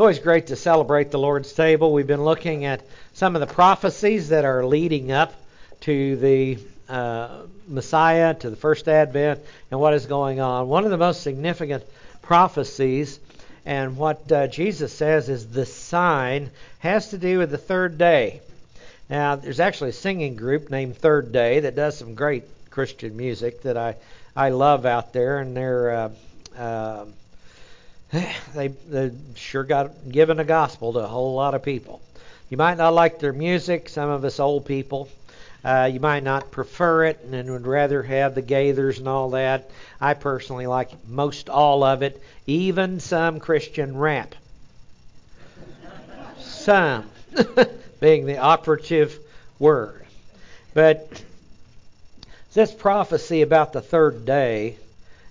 It's 0.00 0.02
always 0.02 0.18
great 0.18 0.46
to 0.46 0.56
celebrate 0.56 1.10
the 1.10 1.18
Lord's 1.18 1.52
table. 1.52 1.92
We've 1.92 2.06
been 2.06 2.24
looking 2.24 2.64
at 2.64 2.80
some 3.12 3.36
of 3.36 3.40
the 3.40 3.46
prophecies 3.46 4.30
that 4.30 4.46
are 4.46 4.64
leading 4.64 5.12
up 5.12 5.34
to 5.80 6.16
the 6.16 6.58
uh, 6.88 7.42
Messiah, 7.68 8.32
to 8.32 8.48
the 8.48 8.56
first 8.56 8.88
advent, 8.88 9.40
and 9.70 9.78
what 9.78 9.92
is 9.92 10.06
going 10.06 10.40
on. 10.40 10.68
One 10.68 10.86
of 10.86 10.90
the 10.90 10.96
most 10.96 11.22
significant 11.22 11.84
prophecies, 12.22 13.20
and 13.66 13.98
what 13.98 14.32
uh, 14.32 14.46
Jesus 14.46 14.90
says 14.90 15.28
is 15.28 15.48
the 15.48 15.66
sign, 15.66 16.50
has 16.78 17.10
to 17.10 17.18
do 17.18 17.36
with 17.36 17.50
the 17.50 17.58
third 17.58 17.98
day. 17.98 18.40
Now, 19.10 19.36
there's 19.36 19.60
actually 19.60 19.90
a 19.90 19.92
singing 19.92 20.34
group 20.34 20.70
named 20.70 20.96
Third 20.96 21.30
Day 21.30 21.60
that 21.60 21.76
does 21.76 21.98
some 21.98 22.14
great 22.14 22.44
Christian 22.70 23.18
music 23.18 23.60
that 23.64 23.76
I, 23.76 23.96
I 24.34 24.48
love 24.48 24.86
out 24.86 25.12
there, 25.12 25.40
and 25.40 25.54
they're. 25.54 25.90
Uh, 25.90 26.10
uh 26.56 27.04
they 28.54 28.68
they 28.68 29.12
sure 29.34 29.64
got 29.64 30.10
given 30.10 30.36
the 30.36 30.44
gospel 30.44 30.92
to 30.92 30.98
a 31.00 31.06
whole 31.06 31.34
lot 31.34 31.54
of 31.54 31.62
people. 31.62 32.00
You 32.48 32.56
might 32.56 32.78
not 32.78 32.94
like 32.94 33.18
their 33.18 33.32
music, 33.32 33.88
some 33.88 34.10
of 34.10 34.24
us 34.24 34.40
old 34.40 34.66
people. 34.66 35.08
Uh, 35.64 35.88
you 35.92 36.00
might 36.00 36.22
not 36.22 36.50
prefer 36.50 37.04
it 37.04 37.20
and 37.30 37.50
would 37.50 37.66
rather 37.66 38.02
have 38.02 38.34
the 38.34 38.42
Gaithers 38.42 38.98
and 38.98 39.06
all 39.06 39.30
that. 39.30 39.70
I 40.00 40.14
personally 40.14 40.66
like 40.66 40.90
most 41.06 41.50
all 41.50 41.84
of 41.84 42.02
it, 42.02 42.20
even 42.46 42.98
some 42.98 43.40
Christian 43.40 43.96
rap. 43.96 44.34
some 46.38 47.08
being 48.00 48.24
the 48.24 48.38
operative 48.38 49.18
word. 49.58 50.06
But 50.72 51.22
this 52.54 52.72
prophecy 52.72 53.42
about 53.42 53.72
the 53.72 53.82
third 53.82 54.24
day 54.24 54.76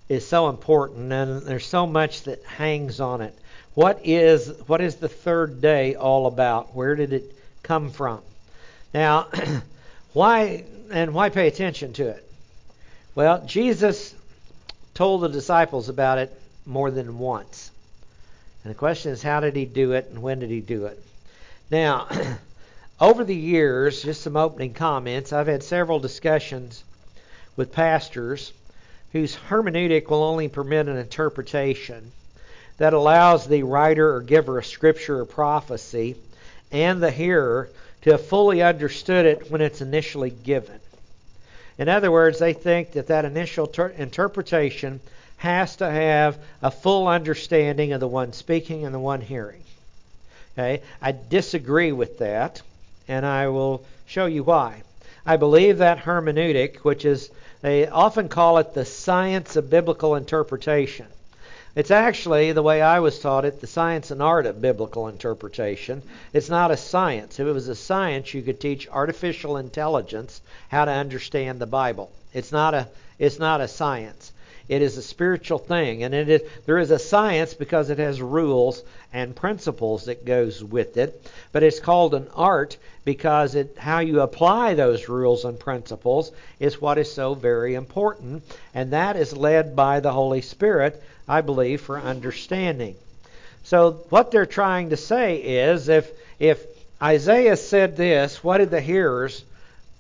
is 0.10 0.28
so 0.28 0.50
important, 0.50 1.14
and 1.14 1.44
there's 1.44 1.68
so 1.68 1.86
much 1.86 2.24
that 2.24 2.44
hangs 2.44 3.00
on 3.00 3.22
it. 3.22 3.38
What 3.76 4.02
is 4.04 4.52
what 4.66 4.82
is 4.82 4.96
the 4.96 5.08
third 5.08 5.62
day 5.62 5.96
all 5.96 6.26
about? 6.26 6.76
Where 6.76 6.96
did 6.96 7.14
it 7.14 7.36
come 7.62 7.92
from? 7.92 8.22
Now, 8.94 9.28
why 10.14 10.66
and 10.92 11.14
why 11.14 11.30
pay 11.30 11.48
attention 11.48 11.94
to 11.94 12.08
it? 12.08 12.26
Well, 13.14 13.44
Jesus 13.46 14.16
told 14.96 15.22
the 15.22 15.30
disciples 15.30 15.90
about 15.90 16.18
it 16.18 16.42
more 16.66 16.90
than 16.90 17.20
once. 17.20 17.70
And 18.64 18.72
the 18.72 18.78
question 18.78 19.12
is, 19.12 19.22
how 19.22 19.40
did 19.40 19.56
he 19.56 19.66
do 19.66 19.94
it 19.94 20.08
and 20.10 20.22
when 20.22 20.40
did 20.40 20.50
he 20.50 20.60
do 20.60 20.88
it? 20.88 21.02
Now, 21.70 22.08
over 23.00 23.24
the 23.24 23.36
years, 23.36 24.02
just 24.02 24.22
some 24.22 24.36
opening 24.36 24.74
comments, 24.74 25.32
I've 25.32 25.48
had 25.48 25.64
several 25.64 26.00
discussions 26.00 26.84
with 27.56 27.72
pastors 27.72 28.52
whose 29.12 29.36
hermeneutic 29.36 30.10
will 30.10 30.24
only 30.24 30.48
permit 30.48 30.88
an 30.88 30.98
interpretation 30.98 32.12
that 32.78 32.94
allows 32.94 33.48
the 33.48 33.64
writer 33.64 34.16
or 34.16 34.22
giver 34.22 34.58
of 34.58 34.66
scripture 34.66 35.20
or 35.20 35.26
prophecy 35.26 36.16
and 36.72 37.02
the 37.02 37.12
hearer 37.12 37.70
to 38.02 38.12
have 38.12 38.26
fully 38.26 38.62
understood 38.62 39.26
it 39.26 39.52
when 39.52 39.62
it's 39.62 39.82
initially 39.82 40.30
given. 40.30 40.80
In 41.78 41.90
other 41.90 42.12
words, 42.12 42.40
they 42.40 42.54
think 42.54 42.94
that 42.94 43.08
that 43.08 43.26
initial 43.26 43.68
ter- 43.68 43.88
interpretation 43.88 45.00
has 45.38 45.78
to 45.78 45.90
have 45.90 46.38
a 46.62 46.70
full 46.70 47.08
understanding 47.08 47.94
of 47.94 48.00
the 48.00 48.08
one 48.08 48.34
speaking 48.34 48.86
and 48.86 48.94
the 48.94 49.00
one 49.00 49.22
hearing. 49.22 49.64
Okay? 50.58 50.82
I 51.02 51.14
disagree 51.14 51.92
with 51.92 52.20
that, 52.20 52.62
and 53.08 53.26
I 53.26 53.48
will 53.48 53.86
show 54.06 54.26
you 54.26 54.44
why. 54.44 54.84
I 55.26 55.38
believe 55.38 55.78
that 55.78 56.00
hermeneutic, 56.00 56.78
which 56.78 57.06
is 57.06 57.30
they 57.62 57.88
often 57.88 58.30
call 58.30 58.58
it 58.58 58.74
the 58.74 58.86
science 58.86 59.56
of 59.56 59.70
biblical 59.70 60.16
interpretation. 60.16 61.08
It's 61.76 61.92
actually, 61.92 62.52
the 62.52 62.64
way 62.64 62.82
I 62.82 63.00
was 63.00 63.20
taught 63.20 63.46
it, 63.46 63.62
the 63.62 63.68
science 63.68 64.12
and 64.12 64.24
art 64.24 64.46
of 64.46 64.62
biblical 64.62 65.08
interpretation. 65.08 66.02
It's 66.34 66.50
not 66.50 66.72
a 66.72 66.78
science. 66.78 67.40
If 67.40 67.48
it 67.48 67.52
was 67.52 67.68
a 67.68 67.76
science, 67.76 68.34
you 68.34 68.42
could 68.42 68.60
teach 68.60 68.90
artificial 68.90 69.58
intelligence 69.58 70.42
how 70.70 70.86
to 70.86 70.92
understand 70.92 71.60
the 71.60 71.68
Bible. 71.68 72.12
It's 72.34 72.52
not 72.52 72.74
a, 72.74 72.88
it's 73.20 73.40
not 73.40 73.62
a 73.62 73.68
science. 73.68 74.32
It 74.70 74.84
is 74.84 74.98
a 74.98 75.02
spiritual 75.02 75.58
thing, 75.58 76.04
and 76.04 76.14
it 76.14 76.30
is, 76.30 76.42
there 76.68 76.78
is 76.78 76.92
a 76.92 77.00
science 77.00 77.56
because 77.56 77.90
it 77.90 77.98
has 77.98 78.22
rules 78.22 78.84
and 79.12 79.36
principles 79.36 80.06
that 80.06 80.26
goes 80.26 80.64
with 80.64 80.96
it. 80.96 81.28
But 81.52 81.64
it's 81.64 81.80
called 81.80 82.14
an 82.14 82.28
art 82.36 82.78
because 83.04 83.56
it, 83.56 83.76
how 83.80 83.98
you 83.98 84.22
apply 84.22 84.76
those 84.76 85.10
rules 85.10 85.44
and 85.44 85.60
principles 85.60 86.32
is 86.60 86.80
what 86.80 87.00
is 87.00 87.12
so 87.12 87.34
very 87.34 87.74
important, 87.74 88.44
and 88.76 88.94
that 88.94 89.16
is 89.16 89.36
led 89.36 89.76
by 89.76 90.02
the 90.02 90.14
Holy 90.14 90.42
Spirit, 90.42 91.02
I 91.28 91.42
believe, 91.42 91.82
for 91.82 92.00
understanding. 92.00 92.96
So 93.64 94.04
what 94.10 94.30
they're 94.30 94.46
trying 94.46 94.92
to 94.92 94.98
say 94.98 95.38
is, 95.38 95.90
if 95.90 96.12
if 96.38 96.64
Isaiah 97.02 97.58
said 97.58 97.98
this, 97.98 98.44
what 98.44 98.60
did 98.60 98.70
the 98.70 98.82
hearers 98.82 99.44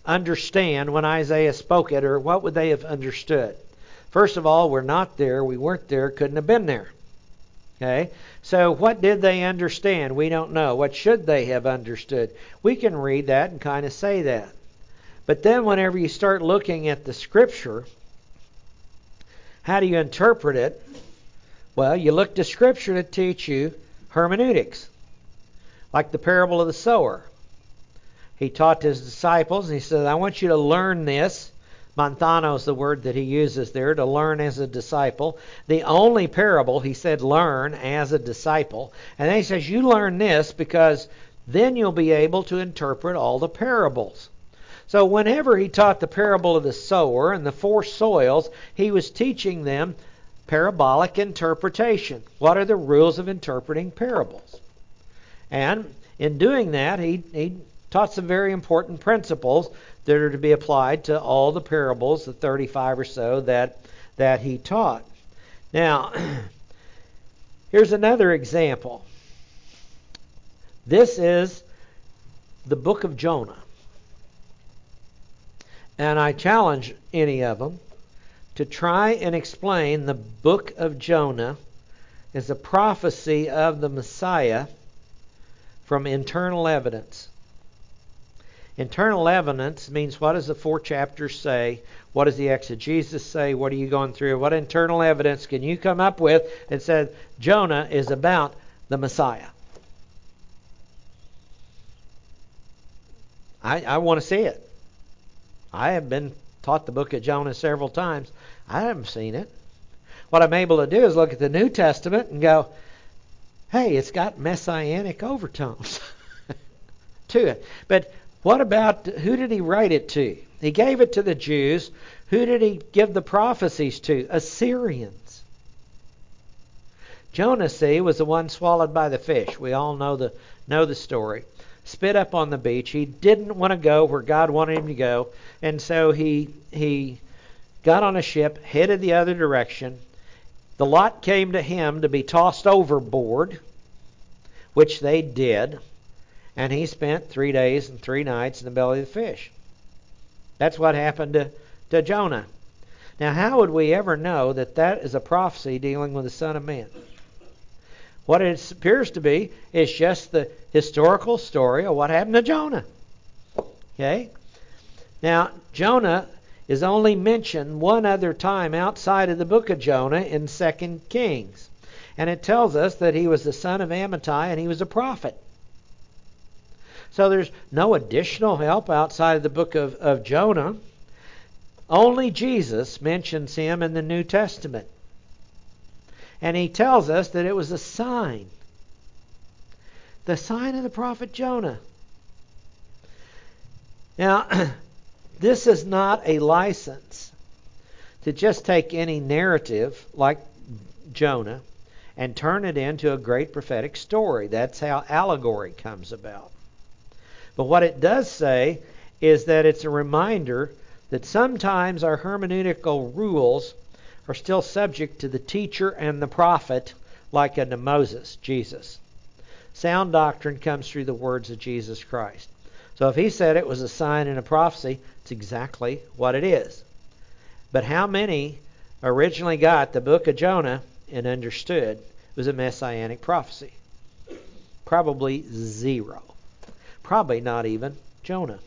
understand 0.05 0.93
when 0.93 1.05
Isaiah 1.05 1.53
spoke 1.53 1.91
it, 1.91 2.03
or 2.03 2.19
what 2.19 2.43
would 2.43 2.53
they 2.53 2.69
have 2.69 2.85
understood? 2.85 3.55
First 4.11 4.37
of 4.37 4.45
all, 4.45 4.69
we're 4.69 4.81
not 4.81 5.17
there. 5.17 5.43
We 5.43 5.57
weren't 5.57 5.87
there. 5.87 6.09
Couldn't 6.09 6.37
have 6.37 6.47
been 6.47 6.65
there. 6.65 6.89
Okay? 7.77 8.11
So, 8.41 8.71
what 8.71 9.01
did 9.01 9.21
they 9.21 9.43
understand? 9.43 10.15
We 10.15 10.29
don't 10.29 10.51
know. 10.51 10.75
What 10.75 10.95
should 10.95 11.25
they 11.25 11.45
have 11.45 11.65
understood? 11.65 12.31
We 12.61 12.75
can 12.75 12.95
read 12.95 13.27
that 13.27 13.51
and 13.51 13.61
kind 13.61 13.85
of 13.85 13.93
say 13.93 14.23
that. 14.23 14.49
But 15.25 15.43
then, 15.43 15.63
whenever 15.63 15.97
you 15.97 16.07
start 16.07 16.41
looking 16.41 16.87
at 16.89 17.05
the 17.05 17.13
Scripture, 17.13 17.85
how 19.61 19.79
do 19.79 19.85
you 19.85 19.97
interpret 19.97 20.55
it? 20.55 20.81
Well, 21.75 21.95
you 21.95 22.11
look 22.11 22.35
to 22.35 22.43
Scripture 22.43 22.95
to 22.95 23.03
teach 23.03 23.47
you 23.47 23.73
hermeneutics, 24.09 24.89
like 25.93 26.11
the 26.11 26.17
parable 26.17 26.59
of 26.59 26.67
the 26.67 26.73
sower. 26.73 27.23
He 28.37 28.49
taught 28.49 28.81
his 28.81 29.01
disciples, 29.01 29.69
and 29.69 29.75
he 29.75 29.79
said, 29.79 30.05
I 30.05 30.15
want 30.15 30.41
you 30.41 30.49
to 30.49 30.57
learn 30.57 31.05
this 31.05 31.51
Manthano 31.99 32.55
is 32.55 32.63
the 32.63 32.73
word 32.73 33.03
that 33.03 33.15
he 33.15 33.23
uses 33.23 33.71
there 33.71 33.93
to 33.93 34.05
learn 34.05 34.39
as 34.39 34.57
a 34.57 34.65
disciple. 34.65 35.37
The 35.67 35.83
only 35.83 36.27
parable, 36.27 36.79
he 36.79 36.93
said, 36.93 37.21
learn 37.21 37.73
as 37.73 38.13
a 38.13 38.19
disciple. 38.19 38.93
And 39.17 39.27
then 39.27 39.35
he 39.35 39.43
says, 39.43 39.69
You 39.69 39.81
learn 39.81 40.17
this 40.17 40.53
because 40.53 41.09
then 41.45 41.75
you'll 41.75 41.91
be 41.91 42.11
able 42.11 42.43
to 42.43 42.59
interpret 42.59 43.17
all 43.17 43.37
the 43.37 43.49
parables. 43.49 44.29
So, 44.87 45.03
whenever 45.03 45.57
he 45.57 45.67
taught 45.67 45.99
the 45.99 46.07
parable 46.07 46.55
of 46.55 46.63
the 46.63 46.71
sower 46.71 47.33
and 47.33 47.45
the 47.45 47.51
four 47.51 47.83
soils, 47.83 48.49
he 48.73 48.91
was 48.91 49.11
teaching 49.11 49.65
them 49.65 49.95
parabolic 50.47 51.19
interpretation. 51.19 52.23
What 52.37 52.57
are 52.57 52.65
the 52.65 52.77
rules 52.77 53.19
of 53.19 53.27
interpreting 53.27 53.91
parables? 53.91 54.61
And 55.51 55.93
in 56.17 56.37
doing 56.37 56.71
that, 56.71 56.99
he, 56.99 57.23
he 57.33 57.57
taught 57.89 58.13
some 58.13 58.27
very 58.27 58.51
important 58.51 58.99
principles 58.99 59.69
that 60.05 60.15
are 60.15 60.29
to 60.29 60.37
be 60.37 60.51
applied 60.51 61.05
to 61.05 61.19
all 61.19 61.51
the 61.51 61.61
parables, 61.61 62.25
the 62.25 62.33
35 62.33 62.99
or 62.99 63.05
so 63.05 63.41
that 63.41 63.77
that 64.17 64.41
he 64.41 64.57
taught. 64.57 65.05
Now, 65.73 66.11
here's 67.71 67.93
another 67.93 68.33
example. 68.33 69.05
This 70.85 71.17
is 71.17 71.63
the 72.65 72.75
book 72.75 73.03
of 73.03 73.15
Jonah. 73.15 73.57
And 75.97 76.19
I 76.19 76.33
challenge 76.33 76.93
any 77.13 77.43
of 77.43 77.59
them 77.59 77.79
to 78.55 78.65
try 78.65 79.11
and 79.11 79.33
explain 79.33 80.05
the 80.05 80.13
book 80.13 80.73
of 80.77 80.99
Jonah 80.99 81.55
as 82.33 82.49
a 82.49 82.55
prophecy 82.55 83.49
of 83.49 83.79
the 83.79 83.89
Messiah 83.89 84.67
from 85.85 86.05
internal 86.05 86.67
evidence. 86.67 87.29
Internal 88.79 89.27
evidence 89.27 89.91
means 89.91 90.21
what 90.21 90.33
does 90.33 90.47
the 90.47 90.55
four 90.55 90.79
chapters 90.79 91.37
say? 91.37 91.81
What 92.13 92.25
does 92.25 92.37
the 92.37 92.47
exegesis 92.47 93.25
say? 93.25 93.53
What 93.53 93.73
are 93.73 93.75
you 93.75 93.89
going 93.89 94.13
through? 94.13 94.39
What 94.39 94.53
internal 94.53 95.01
evidence 95.01 95.47
can 95.47 95.61
you 95.61 95.75
come 95.75 95.99
up 95.99 96.21
with 96.21 96.43
that 96.69 96.81
says 96.81 97.09
Jonah 97.41 97.89
is 97.91 98.09
about 98.09 98.55
the 98.87 98.97
Messiah? 98.97 99.47
I, 103.61 103.81
I 103.81 103.97
want 103.97 104.21
to 104.21 104.25
see 104.25 104.43
it. 104.43 104.65
I 105.73 105.91
have 105.91 106.07
been 106.07 106.31
taught 106.63 106.85
the 106.85 106.93
book 106.93 107.11
of 107.11 107.21
Jonah 107.21 107.53
several 107.53 107.89
times. 107.89 108.31
I 108.69 108.83
haven't 108.83 109.09
seen 109.09 109.35
it. 109.35 109.51
What 110.29 110.41
I'm 110.41 110.53
able 110.53 110.77
to 110.77 110.87
do 110.87 111.03
is 111.03 111.17
look 111.17 111.33
at 111.33 111.39
the 111.39 111.49
New 111.49 111.67
Testament 111.67 112.29
and 112.29 112.41
go, 112.41 112.67
hey, 113.73 113.97
it's 113.97 114.11
got 114.11 114.39
messianic 114.39 115.21
overtones 115.21 115.99
to 117.27 117.45
it. 117.45 117.65
But 117.89 118.13
what 118.41 118.61
about 118.61 119.05
who 119.05 119.35
did 119.35 119.51
he 119.51 119.61
write 119.61 119.91
it 119.91 120.09
to? 120.09 120.37
He 120.61 120.71
gave 120.71 121.01
it 121.01 121.13
to 121.13 121.21
the 121.21 121.35
Jews. 121.35 121.91
Who 122.29 122.45
did 122.45 122.61
he 122.61 122.81
give 122.91 123.13
the 123.13 123.21
prophecies 123.21 123.99
to? 124.01 124.27
Assyrians. 124.29 125.41
Jonah, 127.31 127.69
see, 127.69 128.01
was 128.01 128.17
the 128.17 128.25
one 128.25 128.49
swallowed 128.49 128.93
by 128.93 129.09
the 129.09 129.17
fish. 129.17 129.59
We 129.59 129.73
all 129.73 129.95
know 129.95 130.15
the 130.15 130.33
know 130.67 130.85
the 130.85 130.95
story. 130.95 131.43
Spit 131.85 132.15
up 132.15 132.35
on 132.35 132.49
the 132.49 132.57
beach. 132.57 132.91
He 132.91 133.05
didn't 133.05 133.55
want 133.55 133.71
to 133.71 133.77
go 133.77 134.05
where 134.05 134.21
God 134.21 134.49
wanted 134.49 134.77
him 134.77 134.87
to 134.87 134.93
go, 134.93 135.27
and 135.61 135.81
so 135.81 136.11
he 136.11 136.49
he 136.71 137.19
got 137.83 138.03
on 138.03 138.15
a 138.15 138.21
ship, 138.21 138.63
headed 138.63 139.01
the 139.01 139.13
other 139.13 139.33
direction. 139.33 139.99
The 140.77 140.85
lot 140.85 141.21
came 141.21 141.53
to 141.53 141.61
him 141.61 142.01
to 142.01 142.09
be 142.09 142.23
tossed 142.23 142.67
overboard 142.67 143.59
which 144.73 144.99
they 144.99 145.21
did, 145.21 145.79
and 146.59 146.73
he 146.73 146.85
spent 146.85 147.29
three 147.29 147.53
days 147.53 147.87
and 147.87 148.01
three 148.01 148.25
nights 148.25 148.59
in 148.59 148.65
the 148.65 148.71
belly 148.71 148.99
of 148.99 149.05
the 149.05 149.11
fish. 149.13 149.49
That's 150.57 150.77
what 150.77 150.93
happened 150.93 151.31
to, 151.31 151.51
to 151.89 152.01
Jonah. 152.01 152.47
Now, 153.17 153.31
how 153.31 153.59
would 153.59 153.69
we 153.69 153.93
ever 153.93 154.17
know 154.17 154.51
that 154.51 154.75
that 154.75 154.97
is 154.97 155.15
a 155.15 155.21
prophecy 155.21 155.79
dealing 155.79 156.11
with 156.11 156.25
the 156.25 156.29
Son 156.29 156.57
of 156.57 156.65
Man? 156.65 156.87
What 158.25 158.41
it 158.41 158.71
appears 158.73 159.11
to 159.11 159.21
be 159.21 159.53
is 159.71 159.89
just 159.89 160.33
the 160.33 160.51
historical 160.73 161.37
story 161.37 161.85
of 161.85 161.95
what 161.95 162.09
happened 162.09 162.35
to 162.35 162.41
Jonah. 162.41 162.83
Okay? 163.95 164.29
Now, 165.23 165.51
Jonah 165.71 166.27
is 166.67 166.83
only 166.83 167.15
mentioned 167.15 167.79
one 167.79 168.05
other 168.05 168.33
time 168.33 168.73
outside 168.73 169.29
of 169.29 169.37
the 169.37 169.45
book 169.45 169.69
of 169.69 169.79
Jonah 169.79 170.23
in 170.23 170.47
2 170.47 171.01
Kings. 171.07 171.69
And 172.17 172.29
it 172.29 172.43
tells 172.43 172.75
us 172.75 172.95
that 172.95 173.15
he 173.15 173.29
was 173.29 173.45
the 173.45 173.53
son 173.53 173.79
of 173.79 173.91
Amittai 173.91 174.47
and 174.47 174.59
he 174.59 174.67
was 174.67 174.81
a 174.81 174.85
prophet. 174.85 175.41
So 177.11 177.29
there's 177.29 177.51
no 177.71 177.95
additional 177.95 178.57
help 178.57 178.89
outside 178.89 179.37
of 179.37 179.43
the 179.43 179.49
book 179.49 179.75
of, 179.75 179.95
of 179.95 180.23
Jonah. 180.23 180.75
Only 181.89 182.29
Jesus 182.29 183.01
mentions 183.01 183.55
him 183.55 183.81
in 183.81 183.93
the 183.93 184.01
New 184.01 184.23
Testament. 184.23 184.87
And 186.41 186.55
he 186.55 186.69
tells 186.69 187.09
us 187.09 187.29
that 187.29 187.45
it 187.45 187.55
was 187.55 187.71
a 187.71 187.77
sign. 187.77 188.49
The 190.25 190.37
sign 190.37 190.75
of 190.75 190.83
the 190.83 190.89
prophet 190.89 191.33
Jonah. 191.33 191.79
Now, 194.17 194.47
this 195.39 195.65
is 195.65 195.85
not 195.85 196.21
a 196.25 196.39
license 196.39 197.31
to 198.23 198.33
just 198.33 198.65
take 198.65 198.93
any 198.93 199.19
narrative 199.19 200.05
like 200.13 200.39
Jonah 201.11 201.61
and 202.15 202.35
turn 202.35 202.65
it 202.65 202.77
into 202.77 203.13
a 203.13 203.17
great 203.17 203.53
prophetic 203.53 203.95
story. 203.95 204.47
That's 204.47 204.79
how 204.79 205.03
allegory 205.09 205.71
comes 205.71 206.11
about. 206.11 206.51
But 207.59 207.67
what 207.67 207.83
it 207.83 207.99
does 207.99 208.31
say 208.31 208.79
is 209.19 209.43
that 209.43 209.65
it's 209.65 209.83
a 209.83 209.89
reminder 209.89 210.71
that 211.09 211.25
sometimes 211.25 212.05
our 212.05 212.17
hermeneutical 212.17 213.13
rules 213.13 213.73
are 214.29 214.33
still 214.33 214.61
subject 214.61 215.19
to 215.19 215.27
the 215.27 215.39
teacher 215.39 215.89
and 215.89 216.21
the 216.21 216.27
prophet, 216.27 216.93
like 217.33 217.57
unto 217.57 217.75
Moses, 217.75 218.37
Jesus. 218.37 218.97
Sound 219.73 220.13
doctrine 220.13 220.57
comes 220.57 220.87
through 220.87 221.03
the 221.03 221.13
words 221.13 221.49
of 221.49 221.59
Jesus 221.59 222.01
Christ. 222.01 222.47
So 222.95 223.09
if 223.09 223.17
he 223.17 223.29
said 223.29 223.57
it 223.57 223.67
was 223.67 223.81
a 223.81 223.89
sign 223.89 224.27
and 224.27 224.39
a 224.39 224.41
prophecy, 224.41 225.01
it's 225.23 225.31
exactly 225.31 225.99
what 226.15 226.35
it 226.35 226.45
is. 226.45 226.81
But 227.73 227.83
how 227.83 228.07
many 228.07 228.59
originally 229.03 229.57
got 229.57 229.91
the 229.91 229.99
book 229.99 230.27
of 230.27 230.37
Jonah 230.37 230.81
and 231.11 231.27
understood 231.27 231.97
it 231.97 232.37
was 232.37 232.47
a 232.47 232.53
messianic 232.53 233.19
prophecy? 233.19 233.73
Probably 234.85 235.43
zero. 235.51 236.23
Probably 237.09 237.41
not 237.41 237.65
even 237.65 237.97
Jonah. 238.21 238.59